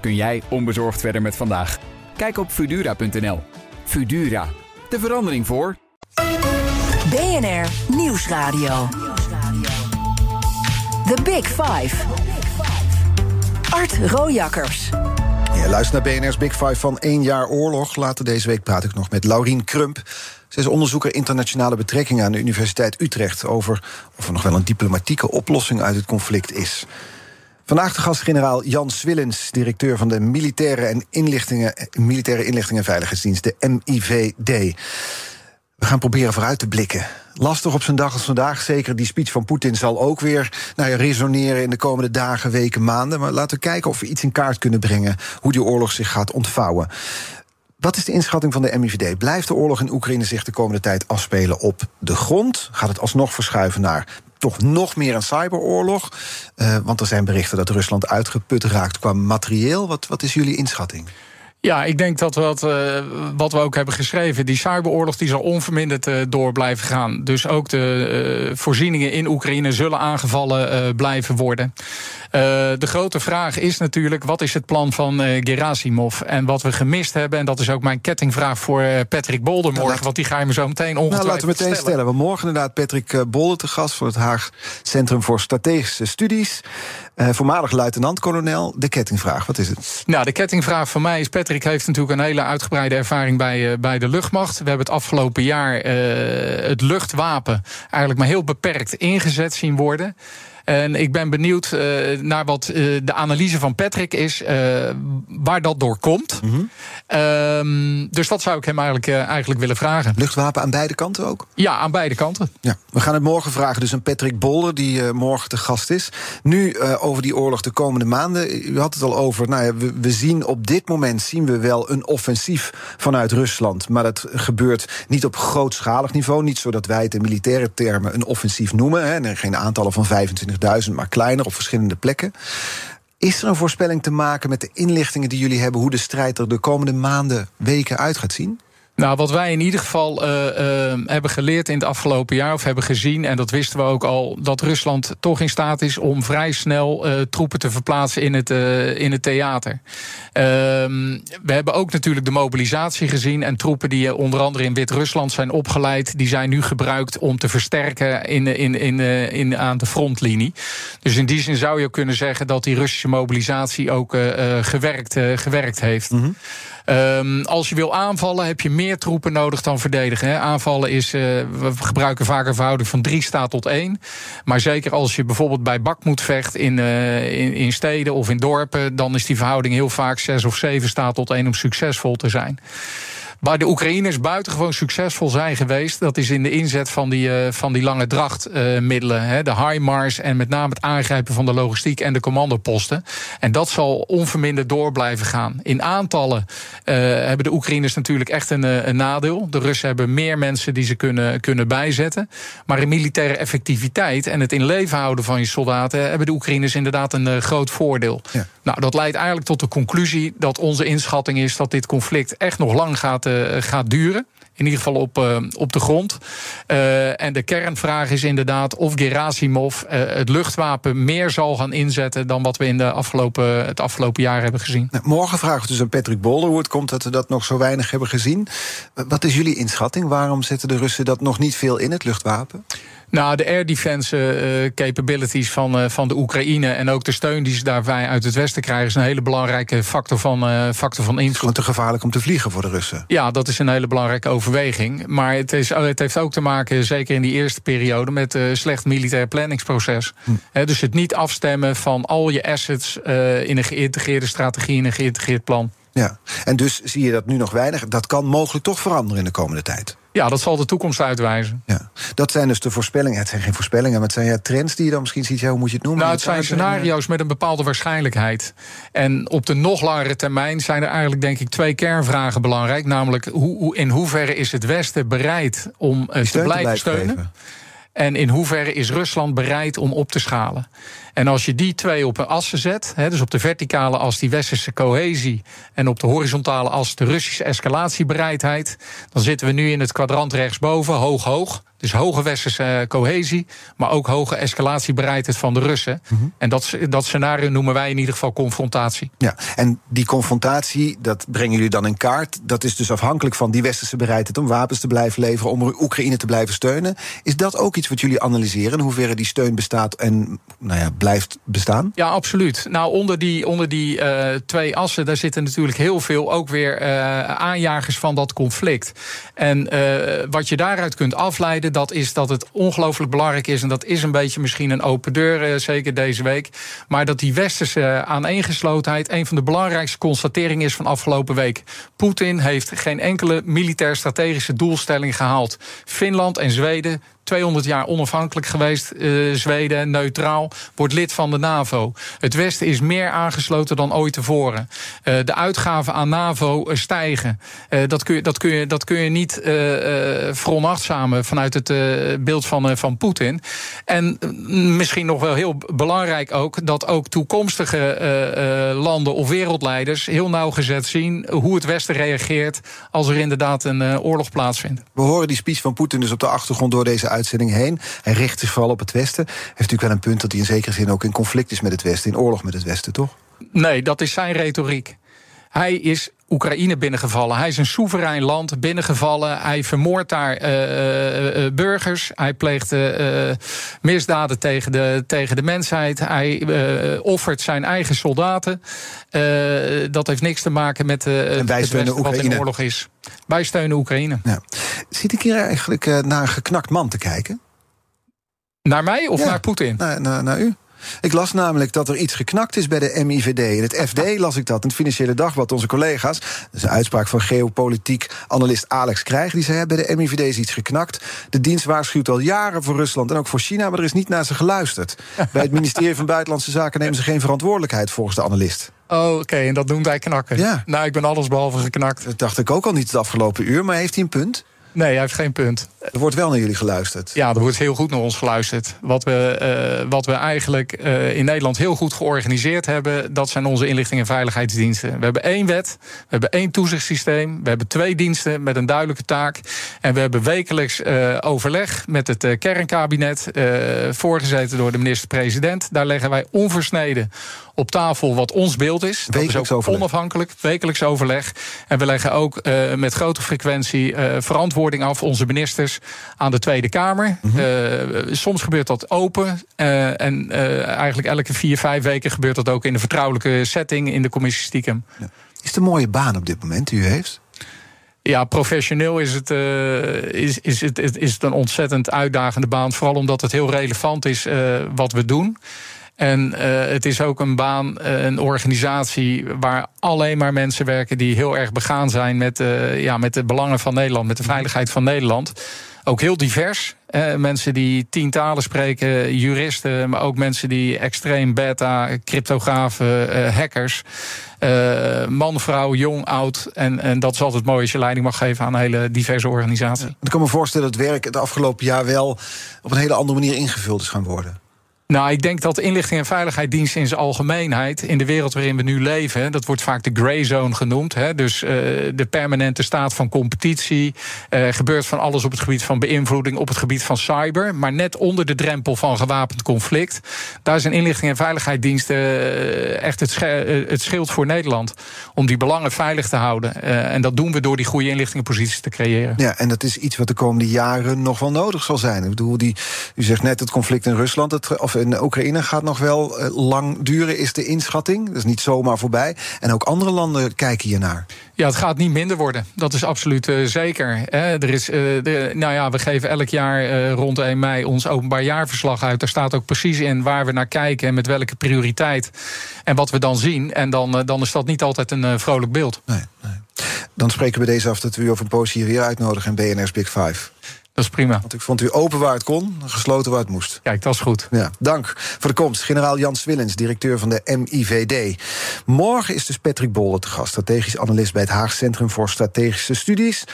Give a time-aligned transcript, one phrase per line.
[0.00, 1.78] Kun jij onbezorgd verder met vandaag?
[2.16, 3.42] Kijk op Fudura.nl.
[3.84, 4.48] Fudura,
[4.88, 5.76] de verandering voor.
[7.10, 8.88] BNR Nieuwsradio.
[11.06, 11.96] The Big Five.
[13.70, 14.90] Art Rojakkers.
[15.54, 17.96] Ja, luister naar BNR's Big Five van één jaar oorlog.
[17.96, 20.02] Later deze week praat ik nog met Laurien Krump.
[20.48, 23.44] Ze is onderzoeker internationale betrekkingen aan de Universiteit Utrecht...
[23.44, 23.82] over
[24.16, 26.86] of er nog wel een diplomatieke oplossing uit het conflict is.
[27.64, 32.88] Vandaag de gast generaal Jan Swillens, directeur van de Militaire, en Inlichtingen, Militaire Inlichtingen en
[32.88, 34.76] Veiligheidsdienst, de MIVD.
[35.76, 37.06] We gaan proberen vooruit te blikken.
[37.34, 38.60] Lastig op zijn dag als vandaag.
[38.60, 42.84] Zeker die speech van Poetin zal ook weer ja, resoneren in de komende dagen, weken,
[42.84, 43.20] maanden.
[43.20, 45.16] Maar laten we kijken of we iets in kaart kunnen brengen.
[45.40, 46.88] Hoe die oorlog zich gaat ontvouwen.
[47.76, 49.18] Wat is de inschatting van de MIVD?
[49.18, 52.68] Blijft de oorlog in Oekraïne zich de komende tijd afspelen op de grond?
[52.72, 56.08] Gaat het alsnog verschuiven naar toch nog meer een cyberoorlog?
[56.56, 59.88] Uh, want er zijn berichten dat Rusland uitgeput raakt qua materieel.
[59.88, 61.08] Wat, wat is jullie inschatting?
[61.66, 62.70] Ja, ik denk dat wat, uh,
[63.36, 67.24] wat we ook hebben geschreven, die cyberoorlog die zal onverminderd uh, door blijven gaan.
[67.24, 71.72] Dus ook de uh, voorzieningen in Oekraïne zullen aangevallen blijven worden.
[72.30, 76.20] de grote vraag is natuurlijk, wat is het plan van Gerasimov?
[76.20, 79.90] En wat we gemist hebben, en dat is ook mijn kettingvraag voor Patrick Bolder morgen,
[79.90, 81.92] nou, want die ga je me zo meteen ongetwijfeld nou, laten we meteen stellen.
[81.92, 82.12] stellen.
[82.12, 84.50] We morgen inderdaad Patrick Bolder te gast voor het Haag
[84.82, 86.60] Centrum voor Strategische Studies.
[87.16, 88.74] Voormalig luitenant-kolonel.
[88.78, 90.02] De kettingvraag, wat is het?
[90.06, 93.78] Nou, de kettingvraag voor mij is, Patrick heeft natuurlijk een hele uitgebreide ervaring bij, uh,
[93.78, 94.58] bij de luchtmacht.
[94.58, 100.16] We hebben het afgelopen jaar uh, het luchtwapen eigenlijk maar heel beperkt ingezet zien worden.
[100.66, 104.48] En ik ben benieuwd uh, naar wat uh, de analyse van Patrick is, uh,
[105.28, 106.40] waar dat door komt.
[106.42, 107.20] Mm -hmm.
[107.20, 110.12] um, dus dat zou ik hem eigenlijk, eigenlijk willen vragen.
[110.16, 111.46] Luchtwapen aan beide kanten ook?
[111.54, 112.50] Ja, aan beide kanten.
[112.60, 116.08] Ja, we gaan het morgen vragen dus aan Patrick Bolder, die morgen te gast is.
[116.42, 118.68] Nu over die oorlog de komende maanden.
[118.68, 121.58] U had het al over, nou ja, we, we zien op dit moment zien we
[121.58, 123.88] wel een offensief vanuit Rusland.
[123.88, 126.42] Maar dat gebeurt niet op grootschalig niveau.
[126.42, 129.06] Niet zodat wij het in militaire termen een offensief noemen.
[129.06, 132.32] Hè, geen aantallen van 25 duizend, maar kleiner op verschillende plekken.
[133.18, 136.38] Is er een voorspelling te maken met de inlichtingen die jullie hebben, hoe de strijd
[136.38, 138.60] er de komende maanden, weken uit gaat zien?
[138.96, 142.64] Nou, wat wij in ieder geval uh, uh, hebben geleerd in het afgelopen jaar, of
[142.64, 146.22] hebben gezien, en dat wisten we ook al, dat Rusland toch in staat is om
[146.22, 148.50] vrij snel uh, troepen te verplaatsen in het,
[148.98, 149.80] in het theater.
[150.32, 155.32] Ehm, we hebben ook natuurlijk de mobilisatie gezien en troepen die onder andere in Wit-Rusland
[155.32, 159.86] zijn opgeleid, die zijn nu gebruikt om te versterken in, in, in, in, aan de
[159.86, 160.52] frontlinie.
[161.00, 164.16] Dus in die zin zou je kunnen zeggen dat die Russische mobilisatie ook
[164.60, 166.10] gewerkt, gewerkt heeft.
[166.10, 166.36] -hmm.
[166.88, 170.28] Um, als je wil aanvallen, heb je meer troepen nodig dan verdedigen.
[170.28, 170.38] Hè.
[170.38, 174.00] Aanvallen is, uh, we gebruiken vaak een verhouding van drie staat tot één.
[174.44, 178.36] Maar zeker als je bijvoorbeeld bij Bakmoed vecht in, uh, in, in, steden of in
[178.36, 182.16] dorpen, dan is die verhouding heel vaak zes of zeven staat tot één om succesvol
[182.16, 182.58] te zijn.
[183.40, 187.34] Waar de Oekraïners buitengewoon succesvol zijn geweest, dat is in de inzet van die, uh,
[187.50, 189.44] van die lange drachtmiddelen.
[189.44, 193.04] De HIMARS en met name het aangrijpen van de logistiek en de commandoposten.
[193.40, 195.60] En dat zal onverminderd door blijven gaan.
[195.62, 199.46] In aantallen uh, hebben de Oekraïners natuurlijk echt een, een, nadeel.
[199.50, 202.30] De Russen hebben meer mensen die ze kunnen, kunnen bijzetten.
[202.66, 206.74] Maar in militaire effectiviteit en het in leven houden van je soldaten hebben de Oekraïners
[206.74, 208.20] inderdaad een groot voordeel.
[208.32, 208.46] Ja.
[208.66, 212.58] Nou, dat leidt eigenlijk tot de conclusie dat onze inschatting is dat dit conflict echt
[212.58, 214.26] nog lang gaat, uh, gaat duren.
[214.54, 216.18] In ieder geval op, uh, op de grond.
[216.66, 222.42] Uh, en de kernvraag is inderdaad of Gerasimov het luchtwapen meer zal gaan inzetten dan
[222.42, 224.88] wat we in de afgelopen, het afgelopen jaar hebben gezien.
[224.90, 227.44] Nou, morgen vragen we dus aan Patrick Bolder hoe het komt dat we dat nog
[227.44, 228.46] zo weinig hebben gezien.
[229.08, 230.08] Wat is jullie inschatting?
[230.08, 232.64] Waarom zetten de Russen dat nog niet veel in, het luchtwapen?
[233.10, 237.42] Nou, de air defense uh, capabilities van, uh, van de Oekraïne en ook de steun
[237.42, 241.04] die ze daarbij uit het Westen krijgen, is een hele belangrijke factor van, uh, factor
[241.04, 241.48] van invloed.
[241.48, 243.04] Het is te gevaarlijk om te vliegen voor de Russen.
[243.06, 245.06] Ja, dat is een hele belangrijke overweging.
[245.06, 248.84] Maar het, is, het heeft ook te maken, zeker in die eerste periode, met slecht
[248.84, 250.12] militair planningsproces.
[250.24, 250.30] Hm.
[250.52, 252.96] He, dus het niet afstemmen van al je assets
[253.44, 255.70] in een geïntegreerde strategie, in een geïntegreerd plan.
[255.92, 257.88] Ja, en dus zie je dat nu nog weinig.
[257.88, 259.96] Dat kan mogelijk toch veranderen in de komende tijd.
[260.16, 261.62] Ja, dat zal de toekomst uitwijzen.
[261.66, 261.90] Ja.
[262.14, 263.18] Dat zijn dus de voorspellingen.
[263.18, 265.40] Het zijn geen voorspellingen, maar het zijn ja, trends die je dan misschien ziet.
[265.40, 266.02] Ja, hoe moet je het noemen?
[266.02, 268.54] Nou, het zijn scenario's met een bepaalde waarschijnlijkheid.
[268.92, 272.84] En op de nog langere termijn zijn er eigenlijk, denk ik, twee kernvragen belangrijk.
[272.84, 277.08] Namelijk, hoe, in hoeverre is het Westen bereid om uh, te blijven steunen?
[277.08, 277.32] Geven.
[277.96, 280.68] En in hoeverre is Rusland bereid om op te schalen?
[281.14, 284.30] En als je die twee op een assen zet, dus op de verticale as die
[284.30, 285.42] westerse cohesie
[285.74, 288.78] en op de horizontale as de Russische escalatiebereidheid,
[289.12, 291.62] dan zitten we nu in het kwadrant rechtsboven, hoog-hoog.
[291.76, 293.46] Dus hoge westerse eh, cohesie,
[293.76, 296.02] maar ook hoge escalatiebereidheid van de Russen.
[296.08, 296.24] Mhm.
[296.38, 299.10] En dat, dat scenario noemen wij in ieder geval confrontatie.
[299.18, 302.38] Ja, en die confrontatie, dat brengen jullie dan in kaart.
[302.42, 306.16] Dat is dus afhankelijk van die westerse bereidheid om wapens te blijven leveren, om Oekraïne
[306.16, 306.94] te blijven steunen.
[307.22, 308.78] Is dat ook iets wat jullie analyseren?
[308.78, 311.92] In hoeverre die steun bestaat en nou ja, blijft bestaan?
[311.94, 312.66] Ja, absoluut.
[312.70, 316.82] Nou, onder die, onder die uh, twee assen, daar zitten natuurlijk heel veel ook weer
[316.82, 318.92] uh, aanjagers van dat conflict.
[319.34, 323.62] En uh, wat je daaruit kunt afleiden, dat is dat het ongelooflijk belangrijk is.
[323.62, 326.48] En dat is een beetje misschien een open deur, zeker deze week.
[326.88, 331.62] Maar dat die westerse aaneengeslotenheid een van de belangrijkste constateringen is van afgelopen week.
[331.96, 335.56] Poetin heeft geen enkele militair-strategische doelstelling gehaald.
[335.84, 338.92] Finland en Zweden 200 jaar onafhankelijk geweest.
[338.96, 341.92] Uh, Zweden, neutraal, wordt lid van de NAVO.
[342.18, 344.68] Het Westen is meer aangesloten dan ooit tevoren.
[345.04, 347.40] Uh, de uitgaven aan NAVO uh, stijgen.
[347.86, 349.40] dat, kun je, dat, kun je, dat kun je niet
[350.32, 351.72] veronachtzamen vanuit het
[352.24, 353.40] beeld van, van Poetin.
[353.84, 354.18] En
[354.76, 356.66] misschien nog wel heel belangrijk ook...
[356.66, 357.96] dat ook toekomstige
[358.78, 360.06] landen of wereldleiders...
[360.06, 362.60] heel nauwgezet zien hoe het Westen reageert...
[362.90, 364.82] als er inderdaad een oorlog plaatsvindt.
[364.92, 367.78] We horen die speech van Poetin dus op de achtergrond door deze uitzending heen.
[368.02, 369.26] Hij richt zich vooral op het Westen.
[369.26, 371.72] Heeft natuurlijk wel een punt dat hij in zekere zin ook in conflict is met
[371.72, 373.16] het Westen, in oorlog met het Westen, toch?
[373.52, 374.96] Nee, dat is zijn retoriek.
[375.48, 377.36] Hij is Oekraïne binnengevallen.
[377.36, 379.38] Hij is een soeverein land binnengevallen.
[379.38, 382.10] Hij vermoordt daar uh, uh, burgers.
[382.14, 382.74] Hij pleegt
[383.80, 385.98] misdaden tegen de, tegen de mensheid.
[385.98, 386.46] Hij
[387.02, 388.62] offert zijn eigen soldaten.
[389.90, 392.88] dat heeft niks te maken met het Westen wat in oorlog is.
[393.26, 394.18] Wij steunen Oekraïne.
[394.24, 394.40] Ja.
[394.90, 397.40] Zit ik hier eigenlijk naar een geknakt man te kijken?
[398.62, 399.74] Naar mij of naar Poetin?
[399.76, 400.54] Naar, naar, naar u.
[401.00, 403.38] Ik las namelijk dat er iets geknakt is bij de MIVD.
[403.38, 406.20] In het FD las ik dat, in het Financiële Dagblad, onze collega's.
[406.20, 409.32] Dat is een uitspraak van geopolitiek analist Alex Krijg.
[409.32, 411.04] Die zei, bij de MIVD is iets geknakt.
[411.30, 413.70] De dienst waarschuwt al jaren voor Rusland en ook voor China...
[413.70, 414.96] maar er is niet naar ze geluisterd.
[415.32, 417.90] bij het ministerie van Buitenlandse Zaken nemen ze geen verantwoordelijkheid...
[417.90, 418.72] volgens de analist.
[418.88, 420.38] Oh, oké, en dat noemt hij knakken.
[420.38, 420.62] Ja.
[420.66, 422.04] Nou, ik ben alles behalve geknakt.
[422.04, 424.44] Dat dacht ik ook al niet het afgelopen uur, maar heeft hij een punt?
[424.76, 425.68] Nee, hij heeft geen punt.
[425.92, 427.10] Er wordt wel naar jullie geluisterd.
[427.14, 428.74] Ja, er wordt heel goed naar ons geluisterd.
[428.80, 429.38] Wat we,
[429.82, 434.00] uh, wat we eigenlijk uh, in Nederland heel goed georganiseerd hebben, dat zijn onze inlichting-
[434.00, 434.98] en veiligheidsdiensten.
[434.98, 439.02] We hebben één wet, we hebben één toezichtssysteem, we hebben twee diensten met een duidelijke
[439.02, 439.40] taak.
[439.80, 443.30] En we hebben wekelijks uh, overleg met het kernkabinet,
[443.90, 445.68] voorgezeten door de minister-president.
[445.72, 447.10] Daar leggen wij onversneden
[447.56, 449.06] op tafel wat ons beeld is.
[449.06, 449.80] Wekelijks dat is ook overleg.
[449.80, 451.32] onafhankelijk, wekelijks overleg.
[451.68, 455.78] En we leggen ook uh, met grote frequentie uh, verantwoording af, onze ministers,
[456.16, 457.18] aan de Tweede Kamer.
[457.22, 457.40] Mm -hmm.
[457.40, 459.40] uh, soms gebeurt dat open.
[459.56, 460.30] en
[460.66, 464.44] eigenlijk elke vier, vijf weken gebeurt dat ook in een vertrouwelijke setting in de commissie
[464.44, 464.84] stiekem.
[464.98, 465.08] Ja.
[465.40, 467.20] Is het een mooie baan op dit moment die u heeft?
[468.02, 472.72] Ja, professioneel is het, uh, is, is, het, is het een ontzettend uitdagende baan.
[472.72, 475.36] Vooral omdat het heel relevant is uh, wat we doen.
[475.96, 480.98] En uh, het is ook een baan, uh, een organisatie waar alleen maar mensen werken
[480.98, 484.22] die heel erg begaan zijn met, uh, ja, met de belangen van Nederland, met de
[484.22, 485.32] veiligheid van Nederland.
[485.84, 486.74] Ook heel divers.
[487.16, 493.82] mensen die tien talen spreken, juristen, maar ook mensen die extreem beta, cryptografen, hackers.
[495.08, 496.50] man, vrouw, jong, oud.
[496.52, 499.28] En, en dat is altijd mooi als je leiding mag geven aan een hele diverse
[499.28, 499.96] organisatie.
[500.02, 502.18] Ik kan me voorstellen dat werk het afgelopen jaar wel
[502.62, 504.45] op een hele andere manier ingevuld is gaan worden.
[504.86, 508.56] Nou, ik denk dat de inlichting en veiligheidsdiensten in zijn algemeenheid, in de wereld waarin
[508.56, 510.94] we nu leven, dat wordt vaak de gray zone genoemd.
[510.94, 511.50] Hè, dus uh,
[511.94, 513.94] de permanente staat van competitie.
[514.30, 517.54] Uh, gebeurt van alles op het gebied van beïnvloeding, op het gebied van cyber.
[517.54, 520.00] Maar net onder de drempel van gewapend conflict.
[520.42, 523.20] Daar zijn inlichting en veiligheidsdiensten uh, echt het,
[523.68, 524.74] het schild voor Nederland.
[525.14, 526.62] Om die belangen veilig te houden.
[526.62, 529.14] en dat doen we door die goede inlichtingenposities te creëren.
[529.16, 532.02] Ja, en dat is iets wat de komende jaren nog wel nodig zal zijn.
[532.02, 532.56] Ik bedoel, die,
[532.94, 534.32] u zegt net het conflict in Rusland.
[534.32, 538.06] Het, of in Oekraïne gaat nog wel uh, lang duren, is de inschatting.
[538.06, 539.16] Dat is niet zomaar voorbij.
[539.40, 541.06] En ook andere landen kijken hiernaar.
[541.34, 542.46] Ja, het gaat niet minder worden.
[542.54, 543.96] Dat is absoluut uh, zeker.
[543.96, 544.38] Hè.
[544.38, 548.22] Er is, uh, de, nou ja, we geven elk jaar rond 1 mei ons openbaar
[548.22, 549.00] jaarverslag uit.
[549.00, 552.10] Daar staat ook precies in waar we naar kijken en met welke prioriteit.
[552.64, 553.52] En wat we dan zien.
[553.52, 555.80] En dan, dan is dat niet altijd een vrolijk beeld.
[555.84, 556.32] Nee, nee.
[556.94, 559.54] dan spreken we deze af dat we u over een poos hier weer uitnodigen in
[559.54, 560.30] BNR's Big Five.
[560.76, 561.20] Dat is prima.
[561.20, 563.60] Want ik vond u open waar het kon, gesloten waar het moest.
[563.62, 564.28] Kijk, dat is goed.
[564.30, 565.62] Ja, dank voor de komst.
[565.62, 568.22] Generaal Jan Swillens, directeur van de MIVD.
[568.66, 572.74] Morgen is dus Patrick Bolle te gast, strategisch analist bij het Haag Centrum voor Strategische
[572.74, 573.24] Studies.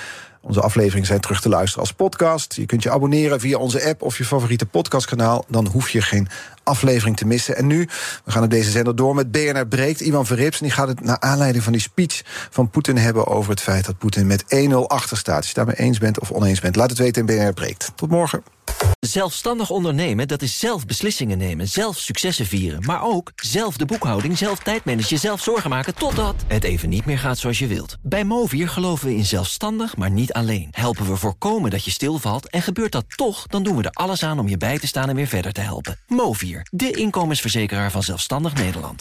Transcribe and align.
Onze 0.41 0.61
afleveringen 0.61 1.07
zijn 1.07 1.21
terug 1.21 1.41
te 1.41 1.49
luisteren 1.49 1.81
als 1.81 1.93
podcast. 1.93 2.55
Je 2.55 2.67
kunt 2.67 2.83
je 2.83 2.91
abonneren 2.91 3.41
via 3.41 3.59
onze 3.59 3.85
app 3.85 4.03
of 4.03 4.19
je 4.19 4.25
favoriete 4.25 4.67
podcastkanaal. 4.67 5.45
Dan 5.49 5.67
hoef 5.67 5.91
je 5.91 6.03
geen 6.03 6.29
aflevering 6.65 7.17
te 7.17 7.27
missen. 7.27 7.57
En 7.57 7.67
nu, 7.67 7.89
we 8.25 8.31
gaan 8.31 8.43
op 8.43 8.51
deze 8.51 8.71
zender 8.71 8.97
door 8.97 9.15
met 9.15 9.33
BNR 9.33 9.67
Breekt. 9.67 10.01
Ivan 10.01 10.27
Verrips, 10.27 10.61
en 10.61 10.65
die 10.65 10.75
gaat 10.75 10.89
het 10.89 11.01
naar 11.01 11.21
aanleiding 11.21 11.65
van 11.65 11.73
die 11.73 11.83
speech 11.83 12.23
van 12.51 12.71
Poetin 12.71 12.97
hebben... 12.97 13.27
over 13.27 13.51
het 13.51 13.61
feit 13.61 13.87
dat 13.87 13.99
Poetin 13.99 14.27
met 14.27 14.45
1-0 14.71 14.75
achter 14.87 15.17
staat. 15.17 15.37
Als 15.37 15.49
je 15.49 15.55
daarmee 15.55 15.77
eens 15.79 15.99
bent 15.99 16.21
of 16.21 16.31
oneens 16.31 16.61
bent, 16.61 16.77
laat 16.77 16.91
het 16.91 16.99
weten 16.99 17.27
in 17.27 17.37
BNR 17.37 17.53
Breekt. 17.53 17.93
Tot 17.95 18.11
morgen. 18.11 18.43
Zelfstandig 19.01 19.71
ondernemen, 19.71 20.29
dat 20.29 20.43
is 20.43 20.59
zelf 20.59 20.87
beslissingen 20.87 21.39
nemen, 21.39 21.69
zelf 21.69 21.99
successen 21.99 22.47
vieren... 22.47 22.85
maar 22.85 23.03
ook 23.03 23.33
zelf 23.37 23.77
de 23.77 23.85
boekhouding, 23.85 24.39
zelf 24.39 24.59
tijdmanagen, 24.59 25.19
zelf 25.19 25.43
zorgen 25.43 25.71
maken... 25.71 25.95
totdat 25.95 26.35
het 26.47 26.65
even 26.65 26.89
niet 26.89 27.05
meer 27.05 27.19
gaat 27.19 27.39
zoals 27.39 27.59
je 27.59 27.67
wilt. 27.67 27.97
Bij 28.03 28.25
Movier 28.25 28.69
geloven 28.69 29.09
we 29.09 29.15
in 29.15 29.25
zelfstandig, 29.25 29.97
maar 29.97 30.11
niet 30.11 30.33
alleen. 30.33 30.69
Helpen 30.71 31.07
we 31.07 31.17
voorkomen 31.17 31.71
dat 31.71 31.85
je 31.85 31.91
stilvalt 31.91 32.49
en 32.49 32.63
gebeurt 32.63 32.93
dat 32.93 33.05
toch... 33.17 33.47
dan 33.47 33.63
doen 33.63 33.77
we 33.77 33.83
er 33.83 33.91
alles 33.91 34.23
aan 34.23 34.39
om 34.39 34.49
je 34.49 34.57
bij 34.57 34.79
te 34.79 34.87
staan 34.87 35.09
en 35.09 35.17
weer 35.17 35.27
verder 35.27 35.53
te 35.53 35.61
helpen. 35.61 35.99
Movier, 36.07 36.52
de 36.71 36.91
inkomensverzekeraar 36.91 37.91
van 37.91 38.03
Zelfstandig 38.03 38.55
Nederland. 38.55 39.01